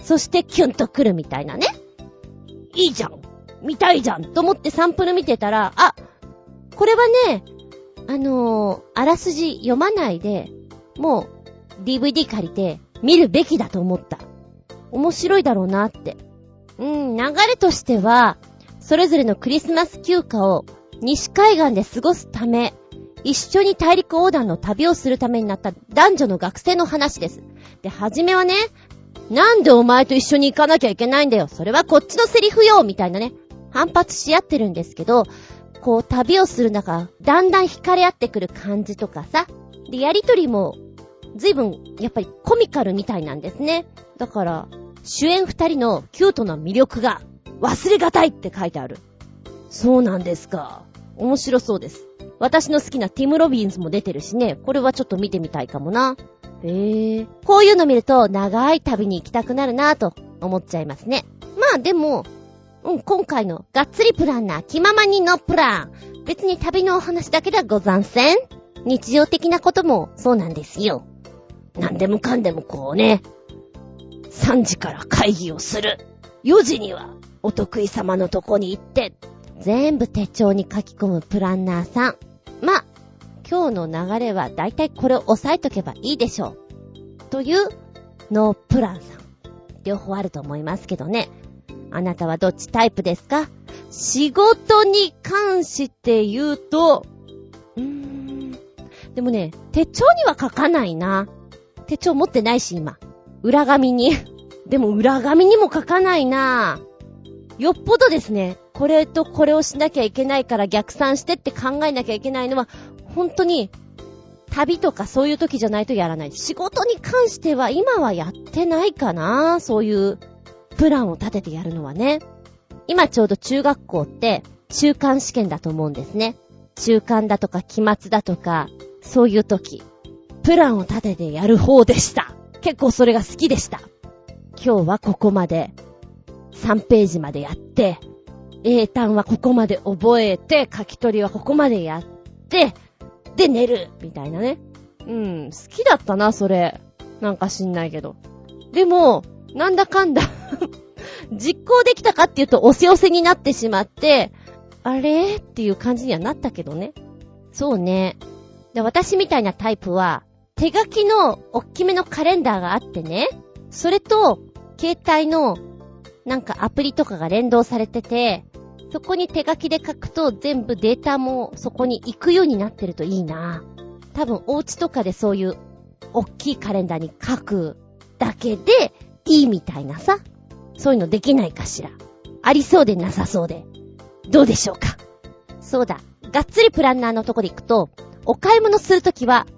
[0.00, 1.66] そしてキュンと来るみたいなね。
[2.74, 3.20] いいじゃん
[3.60, 5.94] 見たいじゃんと思ってサンプル見てたら、あ、
[6.76, 7.44] これはね、
[8.08, 10.48] あのー、あらすじ読まないで、
[10.96, 11.28] も
[11.80, 14.18] う DVD 借りて見るべきだと思った。
[14.92, 16.16] 面白いだろうなって。
[16.82, 18.38] うん、流れとしては、
[18.80, 20.64] それぞれのクリスマス休暇を
[21.00, 22.74] 西海岸で過ごすため、
[23.22, 27.40] 一緒に大陸横断の旅をするためになった男女の学生の話です。
[27.82, 28.54] で、はじめはね、
[29.30, 31.46] なんでお前と一緒に行かなきゃいけないんだよ。
[31.46, 33.32] それはこっちのセリフよみたいなね、
[33.70, 35.22] 反発し合ってるんですけど、
[35.82, 39.46] こう旅をする中、だんだん惹かれ合ってくる感じとかさ。
[39.88, 40.74] で、やりとりも、
[41.36, 43.86] 随分、やっぱりコミカルみたいなんですね。
[44.18, 44.68] だから、
[45.02, 47.20] 主演二人のキュートな魅力が
[47.60, 48.98] 忘れがたいって書いてある。
[49.70, 50.82] そうなんですか。
[51.16, 52.06] 面白そうです。
[52.38, 56.16] 私の好きなティム・ロビンスも出てるしね、これはちょっと見てみたいかもな。
[56.62, 57.26] へえ。
[57.44, 61.24] こういうの見ると長い旅に行きたくなるなぁと思っちゃいますね。
[61.58, 62.24] まあでも、
[62.84, 65.92] うん、今回のがっつりプランナー、気ままにのプラン。
[66.24, 68.36] 別に旅のお話だけではござんせん。
[68.84, 71.04] 日常的なこともそうなんですよ。
[71.78, 73.22] 何でもかんでもこうね、
[74.32, 75.98] 3時から会議をする。
[76.44, 77.10] 4時には
[77.42, 79.12] お得意様のとこに行って、
[79.60, 82.16] 全部手帳に書き込むプランナーさん。
[82.60, 82.84] ま、
[83.48, 86.58] 今日の流れはだいたいこれを押さえとけばいいでしょう。
[87.30, 87.68] という、
[88.30, 89.22] ノープランさん。
[89.84, 91.28] 両方あると思いますけどね。
[91.90, 93.48] あなたはどっちタイプですか？
[93.90, 97.04] 仕事に関して言うと、
[97.76, 98.58] うーん。
[99.14, 101.28] でもね、手帳には書かないな。
[101.86, 102.96] 手帳持ってないし、今。
[103.42, 104.12] 裏紙に。
[104.66, 107.62] でも裏紙にも書かないなぁ。
[107.62, 112.68] よっぽどですね、これとこれをしなきゃいけないから逆算してって考えなきゃいけないのは、
[113.14, 113.70] 本当に、
[114.50, 116.32] 旅とかそういう時じゃないとやらない。
[116.32, 119.60] 仕事に関しては今はやってないかな。
[119.60, 120.18] そういう
[120.76, 122.20] プランを立ててやるのはね。
[122.86, 126.36] 今ちょうど中学校って中間試験だと思うんですね。
[126.74, 128.68] 中間だとか期末だとか、
[129.02, 129.82] そういう時、
[130.42, 132.34] プランを立ててやる方でした。
[132.62, 133.80] 結構それが好きでした。
[134.64, 135.74] 今日はここまで、
[136.54, 137.98] 3ページまでやって、
[138.64, 142.04] 英単はここまで覚えて、書き取りはここまでやっ
[142.48, 142.72] て、
[143.36, 144.58] で寝るみたいなね。
[145.06, 146.80] うん、好きだったな、それ。
[147.20, 148.14] なんか知んないけど。
[148.72, 149.22] でも、
[149.54, 150.22] なんだかんだ
[151.32, 154.32] 実行できたかっていうと、おせおせになってしまって、
[154.84, 155.36] あれ？
[155.36, 156.92] っていう感じにはなったけどね。
[157.52, 158.16] そうね。
[158.74, 160.22] で、私みたいなタイプは、
[160.62, 163.28] 手書きの大きめのカレンダーがあってね、
[163.72, 164.38] それと、
[164.78, 165.58] 携帯の、
[166.24, 168.44] なんかアプリとかが連動されてて、
[168.92, 173.64] そこに手書きで書くと全部データもそこに行くようになってるといいな。
[174.14, 175.56] 多分お家とかでそういう
[176.12, 177.76] 大きいカレンダーに書く
[178.20, 178.94] だけで
[179.24, 180.18] いいみたいなさ。
[180.78, 181.90] そういうのできないかしら。
[182.40, 183.64] ありそうでなさそうで。
[184.30, 184.96] どうでしょうか
[185.60, 185.98] そうだ。
[186.30, 187.90] がっつりプランナーのとこで行くと、
[188.26, 189.48] お買い物するときは、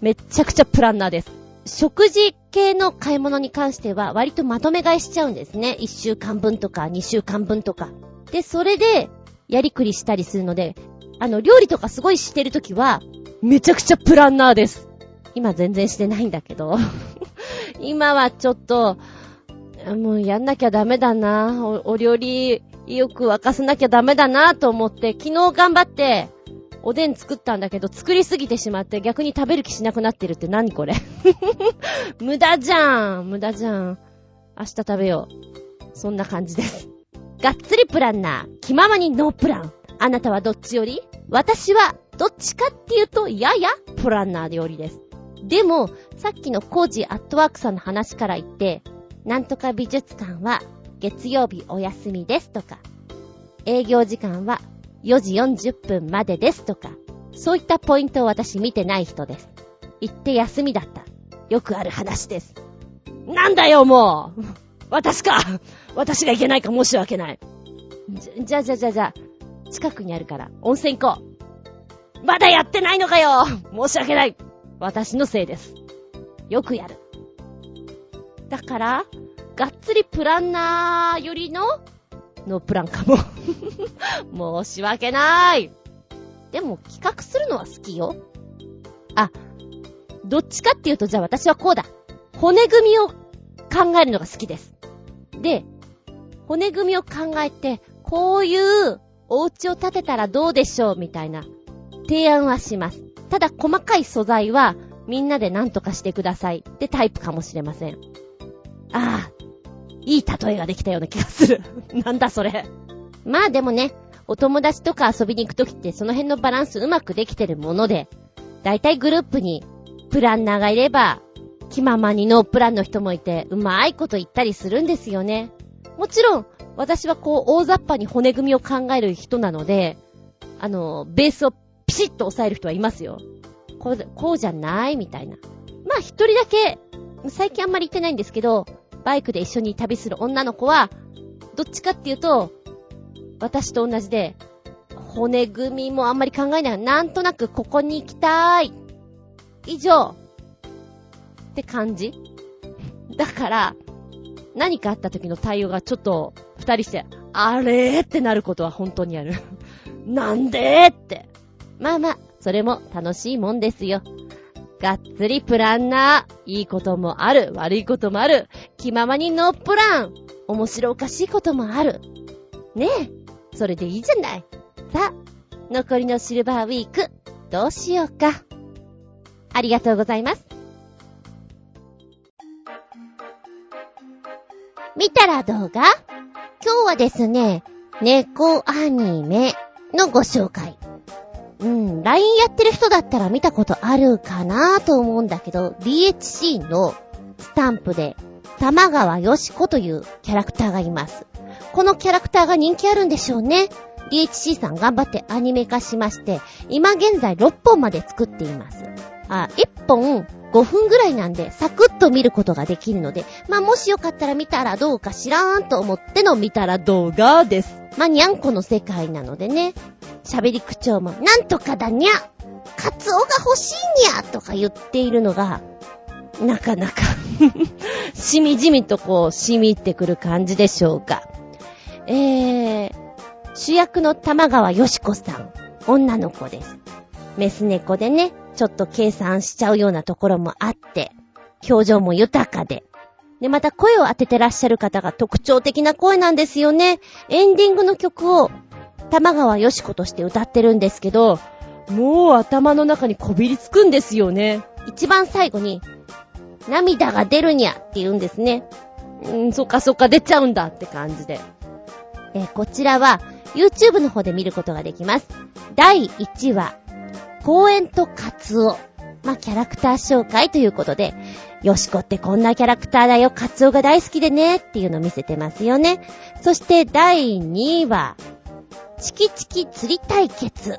[0.00, 1.30] めっちゃくちゃプランナーです。
[1.66, 5.76] 食事系の買い物に関しては割とまとめ買いしちゃうんですね。
[5.80, 7.90] 1週間分とか2週間分とか。
[8.30, 9.10] で、それで
[9.48, 10.76] やりくりしたりするので、
[11.18, 13.00] あの、料理とかすごいしてるときは、
[13.42, 14.88] めちゃくちゃプランナーです。
[15.34, 16.78] 今全然してないんだけど。
[17.80, 18.96] 今はちょっと、
[19.96, 21.66] もうやんなきゃダメだな。
[21.66, 26.28] おお料理よく沸かさなきゃダメだなと思って、昨日頑張って、
[26.82, 30.94] おでん作ったんだけど、作りすぎてしまって逆に食べる気しなくなってるって何これ？
[32.20, 33.98] 無駄じゃん無駄じゃん。
[34.58, 35.96] 明日食べよう。
[35.98, 36.88] そんな感じです。
[37.42, 39.72] がっつりプランナー、気ままにノープラン。
[39.98, 41.02] あなたはどっちより？
[41.28, 43.68] 私は、どっちかっていうと、やや、
[44.02, 45.00] プランナーよりです。
[45.44, 48.82] でも、さっきのコージアットワークさんの話から言って、
[49.24, 50.60] なんとか美術館は、
[51.00, 52.78] 月曜日お休みですとか、
[53.66, 54.60] 営業時間は
[55.08, 55.20] 4
[55.56, 56.90] 時40分までですとか、
[57.32, 59.48] そういったポイントを私見てない人です。
[60.02, 61.02] 行って休みだった。
[61.48, 62.54] よくある話です。
[63.26, 64.44] なんだよ、もう
[64.90, 65.38] 私か
[65.94, 67.38] 私がいけないか申し訳ない。
[68.44, 69.14] じゃ、じゃ、じゃ、じゃ、
[69.70, 72.26] 近くにあるから、温泉行こう。
[72.26, 74.36] まだやってないのかよ申し訳ない
[74.80, 75.72] 私のせいです。
[76.50, 76.96] よくやる。
[78.50, 79.04] だから、
[79.56, 81.62] がっつりプランナーよりの
[82.46, 83.16] のプランかも。
[84.64, 85.70] 申し訳ない。
[86.52, 88.16] でも企画するのは好きよ。
[89.14, 89.30] あ、
[90.24, 91.84] どっちかっていうとじゃあ私はこうだ。
[92.36, 94.72] 骨組みを考えるのが好きです。
[95.40, 95.64] で、
[96.46, 101.44] 骨組みを考えて、こういうお家を建てたらどうでしょうみたいな
[102.06, 103.02] 提案はします。
[103.28, 104.74] ただ細かい素材は
[105.06, 107.98] みんなで何とかしてくださいってタイプかもしれません。
[108.92, 109.30] ああ、
[110.08, 111.60] いい例えができたような気がする。
[111.92, 112.64] なんだそれ。
[113.26, 113.92] まあでもね、
[114.26, 118.08] お友達とか遊びに行くときってその辺のバランスうまくできてるもので、
[118.62, 119.64] だいたいグループに
[120.10, 121.20] プランナーがいれば、
[121.68, 125.50] 気ままにノープランの人もいて、うまいこと言ったりするんですよね。
[125.98, 126.46] もちろん、
[126.76, 129.98] 私はこう、大雑把に骨組みを考える人なので、
[130.58, 131.52] あの、ベースを
[131.86, 133.18] ピシッと押さえる人はいますよ。
[133.78, 135.36] こう、こうじゃないみたいな。
[135.86, 136.78] まあ、一人だけ、
[137.28, 138.64] 最近あんまり言ってないんですけど、
[139.08, 140.90] バイクで一緒に旅する女の子は、
[141.56, 142.52] どっちかっていうと、
[143.40, 144.36] 私と同じで、
[144.94, 146.78] 骨組みもあんまり考えない。
[146.78, 148.70] なんとなくここに行きたい。
[149.64, 150.14] 以上。
[151.52, 152.12] って感じ
[153.16, 153.76] だから、
[154.54, 159.32] 何かあった時の対応がちょっと、二人して、あれーってなることは本当にある。
[160.04, 161.30] なんでーって。
[161.78, 164.02] まあまあ、それも楽しいもんですよ。
[164.80, 166.32] がっつりプランナー。
[166.46, 167.52] いいこともある。
[167.54, 168.48] 悪いこともある。
[168.76, 170.14] 気ままにノープラン。
[170.46, 172.00] 面白おかしいこともある。
[172.74, 173.56] ねえ。
[173.56, 174.44] それでいいじゃない。
[174.92, 175.28] さあ、
[175.70, 177.10] 残りのシルバーウィーク、
[177.50, 178.42] どうしようか。
[179.52, 180.46] ありがとうございます。
[184.96, 185.82] 見たら動画
[186.64, 187.62] 今日はですね、
[188.00, 189.54] 猫アニメ
[189.92, 190.77] のご紹介。
[191.60, 196.94] うん、LINE やってる人だったら見たことあるかなと思うんだけど、DHC の
[197.38, 198.16] スタンプで、
[198.58, 201.26] 玉川よし子というキャラクターがいます。
[201.72, 203.68] このキャラクターが人気あるんでしょうね。
[204.10, 208.84] DHC さん頑張ってアニメ化しまして、今現在6本まで作っています。
[209.28, 217.80] あ、1本5分ぐらいなんで、サクッと見ることができるので、まあ、もしよかったら見たらどうか知らんと思っての見たら動画です。
[217.98, 219.74] まあ、にゃんこの世界なのでね、
[220.28, 222.12] 喋り口調も、なんとかだにゃ
[222.76, 223.74] カツオが欲しい
[224.12, 225.62] にゃとか言っているのが、
[226.40, 227.02] なかなか
[228.14, 231.22] しみじみとこう、しみってくる感じでしょうか。
[232.06, 232.92] えー、
[233.54, 235.52] 主役の玉川よしこさん、
[235.86, 236.78] 女の子です。
[237.36, 241.12] メス猫でね、ちょっと計算しちゃうようなところもあって、
[241.68, 242.84] 表情も豊かで。
[243.40, 246.98] で、また声を当ててらっしゃる方が特徴的な声なんですよね。
[247.28, 248.50] エンディングの曲を
[249.10, 251.38] 玉川よしことして歌ってるんですけど、
[251.90, 254.62] もう頭の中にこびりつくんですよね。
[254.86, 255.80] 一番最後に、
[256.68, 258.64] 涙が出るにゃって言うんですね。
[259.22, 261.40] うん、そっかそっか出ちゃうんだって感じで。
[262.34, 263.20] えこちらは
[263.54, 265.28] YouTube の方で見ることができます。
[265.74, 266.76] 第1話、
[267.44, 268.76] 公園とカツオ。
[269.24, 271.12] まあ、キャラクター紹介ということで、
[271.62, 276.00] よしこってこんなキャラクターだよ、カツオが大好きでね、っていうのを見せてますよね。
[276.40, 278.16] そして第2話、
[279.00, 280.78] チキチキ釣り対決。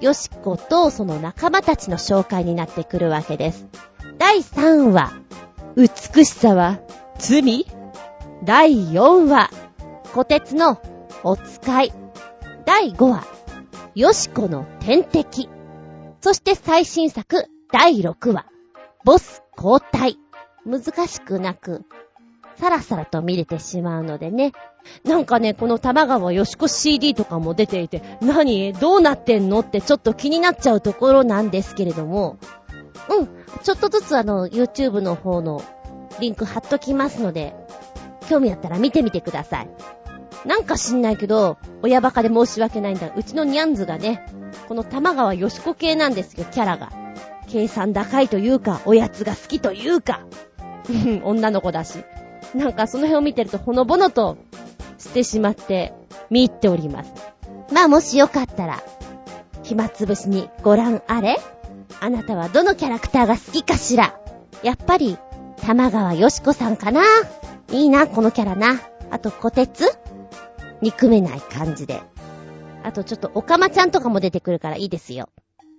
[0.00, 3.66] よしことその仲間たちの紹介になってくるわけです。
[4.18, 5.12] 第3話、
[5.76, 6.78] 美しさは
[7.18, 7.66] 罪
[8.44, 9.50] 第4話、
[10.14, 10.80] 小鉄の
[11.24, 11.92] お使い。
[12.64, 13.24] 第5話、
[13.94, 15.48] よしこの天敵。
[16.20, 18.46] そして最新作、第6話、
[19.04, 20.18] ボス交代。
[20.64, 21.84] 難しくなく、
[22.56, 24.52] さらさらと見れてしまうのでね。
[25.04, 28.72] なんかね、この玉川よしこ CD とかも出ていて、何？
[28.72, 29.60] どうなってんの？
[29.60, 32.38] ってちょっと気になっちゃうところなんですけれども、
[33.08, 33.26] うん、
[33.62, 35.62] ちょっとずつあの、YouTube の方の
[36.20, 37.54] リンク貼っときますので、
[38.28, 39.70] 興味あったら見てみてください。
[40.44, 43.10] なんか知んないけど、親バカで申し訳ないんだ。
[43.16, 44.26] うちのニャンズがね、
[44.68, 46.92] この玉川よしこ系なんですよ、キャラが。
[47.48, 50.26] 計算高いというか、おやつが好きというか。
[51.24, 52.04] 女の子だし。
[52.54, 54.38] なんかその辺を見てるとほのぼのと
[54.98, 55.94] してしまって
[56.30, 57.12] 見入っております。
[57.72, 58.82] まあもしよかったら、
[59.62, 61.38] 暇つぶしにご覧あれ
[62.00, 64.18] あなたはどのキャラクターが好きかしら
[64.62, 65.18] やっぱり、
[65.62, 67.02] 玉川よしこさんかな
[67.70, 68.80] いいな、このキャラな。
[69.10, 69.84] あと、小鉄
[70.80, 72.02] 憎めない感じで。
[72.82, 75.28] あと、ちょっと、おかまちゃんとかも出てくるからいいですよ。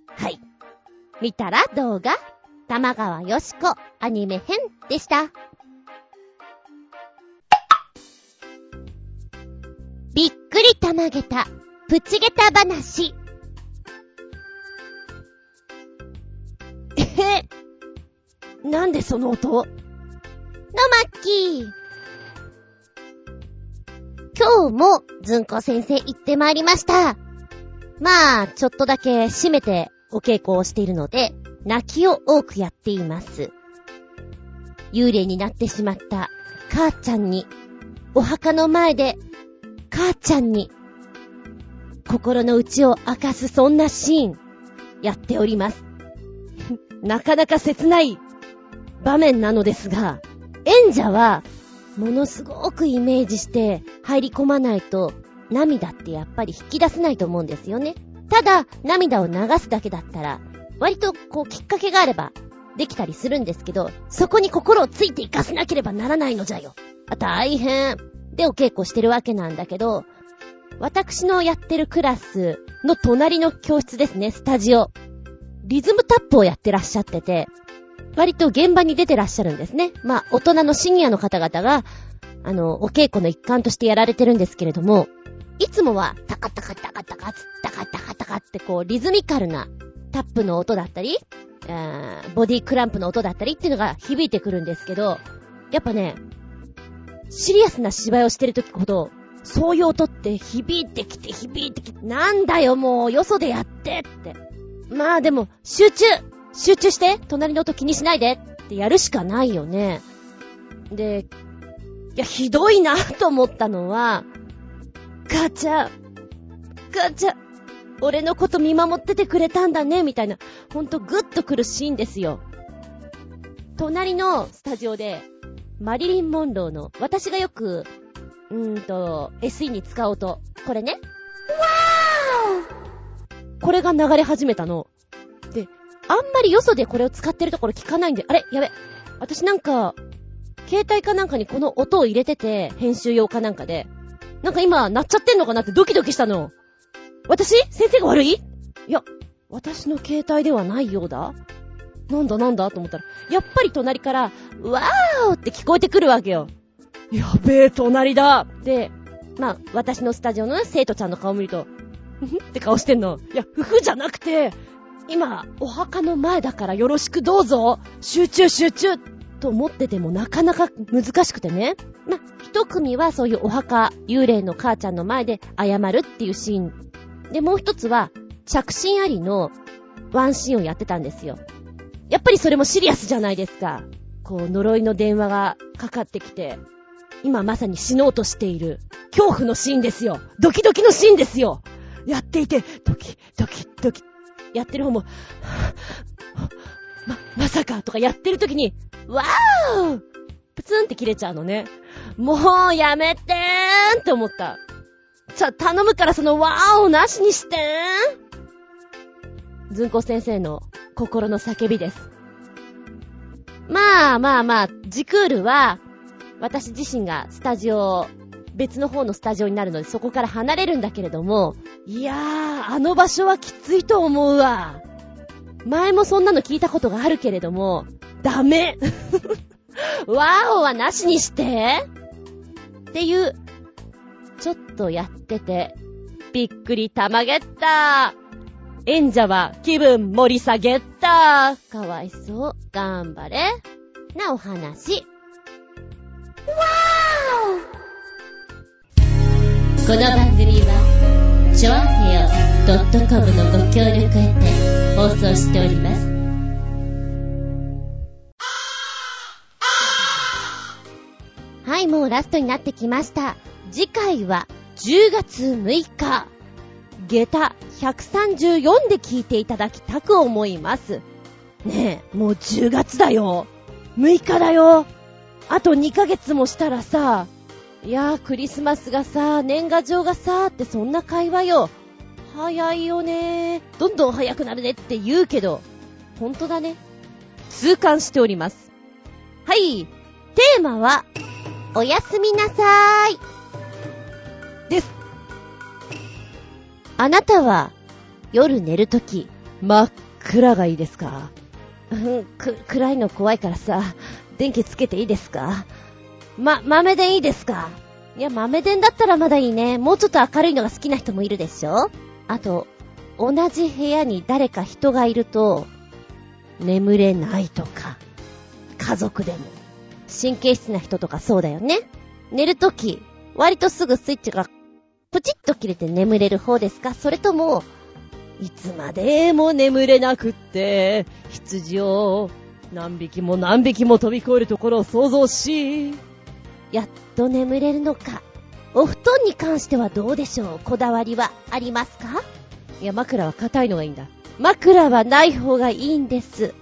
[0.06, 0.40] はい。
[1.20, 2.12] 見たら動画、
[2.68, 4.58] 玉川よしこアニメ編
[4.88, 5.30] でした。
[10.12, 11.46] びっくりたまげた、
[11.88, 13.14] プチゲタ話。
[16.96, 17.48] えへ、
[18.68, 19.48] なんでその音？
[19.48, 19.66] のまっ
[21.22, 21.70] きー。
[24.36, 27.16] 今日もずんこ先生行ってまいりました。
[28.00, 31.34] まあ、ちょっとだけ締めてお稽古をしているので、
[31.64, 33.52] 泣きを多くやっています。
[34.92, 36.30] 幽霊になってしまった
[36.72, 37.46] 母ちゃんに、
[38.14, 39.16] お墓の前で
[40.00, 40.70] 母ちゃんに、
[42.08, 44.38] 心の内を明かすそんなシーン、
[45.02, 45.84] やっております。
[47.04, 48.18] なかなか切ない
[49.04, 50.22] 場面なのですが、
[50.64, 51.42] 演者は、
[51.98, 55.12] ものすごくイメージして入り込まないと、
[55.50, 57.94] 涙ってやっぱり引き出せないと思うんですよね。
[58.30, 60.40] ただ、涙を流すだけだったら、
[60.78, 62.32] 割とこうきっかけがあれば、
[62.78, 66.74] できたりするんですけど、そこに心をついていかせなければならないのじゃよ。
[67.10, 68.09] あ、大変。
[68.32, 70.04] でお稽古してるわけなんだけど、
[70.78, 74.90] 私のやってるクラスの隣の教室ですね、スタジオ。
[75.64, 77.46] リズムタップをやってらっしゃってて、
[78.16, 79.92] 割と現場に出てらっしゃるんですね。
[80.02, 81.84] まあ、大人のシニアの方々が、
[82.42, 85.06] あの、お稽古の一環としてやられてるんですけれども、
[85.58, 89.68] いつもは、タカタカタカタカ、タカタカタカってこう、リズミカルな
[90.10, 91.18] タップの音だったり、
[92.34, 95.18] ボディクランプの音だったりっていうのが響いてくるんですけど、
[95.70, 96.14] やっぱね、
[97.30, 99.10] シリアスな芝居をしてる時ほど、
[99.42, 104.34] そういう音って響いてきて響いてきて、なんだよもう、よそでやってって。
[104.94, 106.04] まあでも、集中
[106.52, 108.32] 集中して隣の音気にしないで
[108.64, 110.02] ってやるしかないよね。
[110.90, 111.26] で、
[112.16, 114.24] いや、ひどいなと思ったのは、
[115.28, 115.90] 母ちゃん、
[116.92, 117.36] 母ちゃん、
[118.00, 120.38] 俺のこと見守っててくれたんだね、みたいな、
[120.72, 122.40] ほんとグッとくるシーンですよ。
[123.76, 125.22] 隣のスタジオで、
[125.80, 127.84] マリリン・モンローの、私がよく、
[128.50, 130.38] うーんと、SE に使う音。
[130.66, 130.92] これね。
[130.92, 134.88] わーこれが流れ始めたの。
[135.54, 135.68] で、
[136.06, 138.44] あんまりよそでこれを使ってるところ聞かないんで、あれ？
[138.52, 138.70] やべ。
[139.20, 139.94] 私なんか、
[140.66, 143.86] 携帯かなんかにこの音を入れてて、編集用かなんかで、
[144.42, 146.50] なんか今、鳴っちゃってんのかなってドキドキしたの。
[147.26, 147.56] 私？
[147.70, 148.32] 先生が悪い？
[148.32, 148.42] い
[148.92, 149.02] や、
[149.48, 151.32] 私の携帯ではないようだ。
[152.10, 154.32] なんだなんだと思ったら、やっぱり隣から、
[154.62, 156.48] わーって聞こえてくるわけよ。
[157.10, 158.90] やべえ、隣だで、
[159.38, 161.66] まあ、私のスタジオの生徒ちゃんの顔見ると、
[162.20, 163.18] ふふって顔してんの。
[163.32, 164.52] いや、ふふじゃなくて、
[165.08, 168.96] 今、お墓の前だからよろしくどうぞ集中集中
[169.40, 171.74] と思っててもなかなか難しくてね。
[172.06, 176.90] まあ、一組はそういうお墓、幽霊の母ちゃんの前で謝るっていうシーン。
[177.32, 178.10] で、もう一つは、
[178.46, 179.50] 着信ありの
[180.12, 181.38] ワンシーンをやってたんですよ。
[182.10, 183.82] やっぱりそれもシリアスじゃないですか。
[184.24, 186.58] こう、呪いの電話がかかってきて、
[187.22, 188.80] 今まさに死のうとしている、
[189.12, 190.20] 恐怖のシーンですよ。
[190.40, 191.62] ドキドキのシーンですよ。
[192.06, 194.02] やっていて、ドキ、ドキ、ドキ、
[194.54, 195.04] やってる方も、
[197.06, 198.74] ま、まさかとかやってる時に、
[199.06, 199.98] わーお
[200.56, 201.66] プツンって切れちゃうのね。
[202.16, 202.34] も
[202.68, 204.58] うやめてーんって思った。
[205.36, 208.29] ちょ、頼むからそのわーをなしにしてーん。
[209.70, 210.62] ずんこ先生の
[210.94, 212.10] 心の叫びです。
[213.68, 215.78] まあまあまあ、ジクールは、
[216.40, 218.06] 私自身がスタジオ、
[218.54, 221.54] 別の方のスタジオになるのでそこから離れるんだけれども、
[221.86, 224.80] いやー、あの場所はきついと思うわ。
[225.64, 227.86] 前もそんなの聞いたことがあるけれども、
[228.22, 228.76] ダメ
[230.06, 231.86] ワーオはなしにして
[232.90, 233.34] っていう、
[234.40, 235.76] ちょっとやってて、
[236.32, 238.14] びっくりたまげった
[238.92, 242.56] 演者は気分盛り下げったかわいそう。
[242.72, 243.52] 頑張れ。
[244.16, 245.02] なお話。
[249.86, 252.28] この番組は、ちょあへよ
[253.08, 256.10] .com のご協力へて放送しております。
[261.64, 263.36] はい、もうラストになってきました。
[263.70, 266.26] 次回は10月6日、
[267.10, 271.00] 下駄134で聞いていただきたく思います。
[271.64, 273.46] ねえ、もう10月だよ。
[273.98, 274.86] 6日だよ。
[275.48, 277.26] あと2ヶ月もしたらさ、
[277.84, 281.68] いやー、クリスマスがさ、年賀状がさ、ってそんな会話よ。
[282.36, 285.60] 早いよねどんどん早くなるねって言うけど、
[286.20, 286.76] ほんとだね。
[287.48, 288.70] 痛感しております。
[289.46, 291.04] はい、テーマは、
[291.74, 293.18] おやすみなさーい。
[294.70, 294.99] です。
[297.02, 297.70] あなたは、
[298.30, 299.26] 夜寝るとき、
[299.62, 301.30] 真っ暗がいいですか？
[301.90, 303.82] うん、く、暗いの怖いからさ、
[304.36, 305.64] 電気つけていいですか？
[306.36, 307.70] ま、豆電いいですか？
[308.18, 309.78] いや、豆電だったらまだいいね。
[309.78, 311.90] もうちょっと明るいのが好きな人もいるでしょ？
[312.28, 312.66] あと、
[313.18, 315.66] 同じ部屋に誰か人がいると、
[316.58, 317.96] 眠れないとか、
[318.76, 319.38] 家族でも。
[320.20, 321.78] 神経質な人とかそうだよね。
[322.30, 323.00] 寝るとき、
[323.36, 324.44] 割とすぐスイッチが、
[325.10, 326.94] プチッと切れて眠れる方ですか？
[326.94, 327.64] それとも、
[328.40, 332.30] いつまでも眠れなくって、羊を
[332.72, 335.94] 何匹も何匹も飛び越えるところを想像し、
[336.70, 338.22] やっと眠れるのか？
[338.72, 340.60] お布団に関してはどうでしょう？
[340.62, 342.22] こだわりはありますか？
[342.80, 344.06] いや、枕は硬いのがいいんだ。
[344.38, 346.54] 枕はない方がいいんです。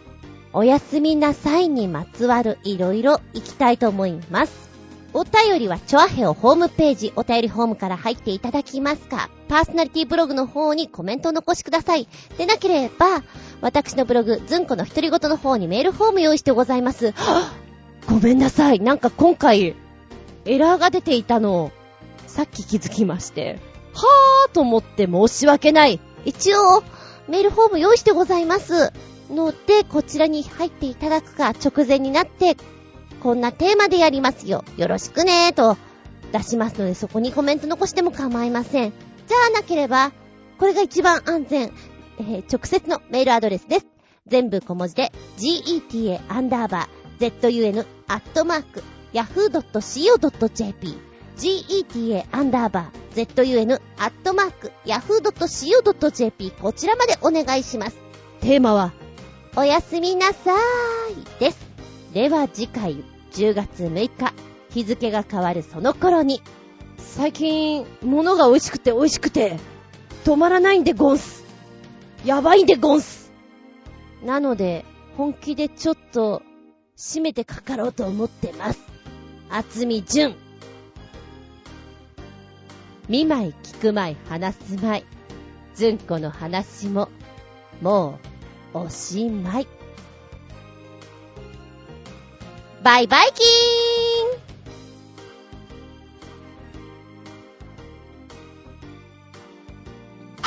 [0.55, 4.68] おやすみなさいにまつわるいろいろ行きたいと思います。
[5.15, 12.07] お便りはチョアヘオホームページお便りホームから入っていただきますかパーソナリティブログの方にコメントを残しください。
[12.37, 13.23] でなければ、
[13.63, 17.15] 私のブログ、ズンコの独り言の方にメールフォーム用意してございます。
[18.07, 18.81] ごめんなさい。
[18.81, 19.75] なんか今回、
[20.45, 21.71] エラーが出ていたのを、
[22.27, 23.59] さっき気づきまして。
[23.95, 26.01] はぁーと思って申し訳ない。
[26.25, 26.83] 一応、
[27.29, 28.93] メールフォーム用意してございます。
[29.31, 32.57] ので、こちらに入っていただくか、直前になって、
[33.23, 34.65] こんなテーマでやりますよ。
[34.77, 35.77] よろしくねーと
[36.33, 38.93] 出しますので、そこにコメント残しても構いません。
[39.27, 40.13] じゃあなければ、
[40.59, 41.73] これが一番安全、
[42.19, 43.87] えー直接のメールアドレスです。
[44.27, 50.99] 全部小文字で、geta アンダーバー zun アットマーク yahoo.co.jp
[51.37, 57.97] geta アンダーバー zun アットマーク yahoo.co.jp こちらまでお願いします。
[58.41, 58.93] テーマは、
[59.57, 61.68] おやすみなさーいです。
[62.13, 64.33] では次回10月6日
[64.71, 66.43] 日付が変わるその頃に
[67.19, 69.57] 最近、物が美味しくて美味しくて、
[70.25, 71.45] 止まらないんでゴンス。
[72.25, 73.33] やばいんでゴンス。
[74.25, 74.85] なので
[75.17, 76.43] 本気でちょっと
[76.97, 78.81] 締めてかかろうと思ってます。
[79.51, 80.37] 厚み純。
[83.09, 85.05] 見舞い聞く舞い話す舞い。
[85.75, 87.09] ずんこの話も
[87.81, 88.21] も
[88.75, 89.78] うおしまい。
[92.83, 93.47] バイバイキー
[94.37, 94.39] ン
[100.43, 100.47] あ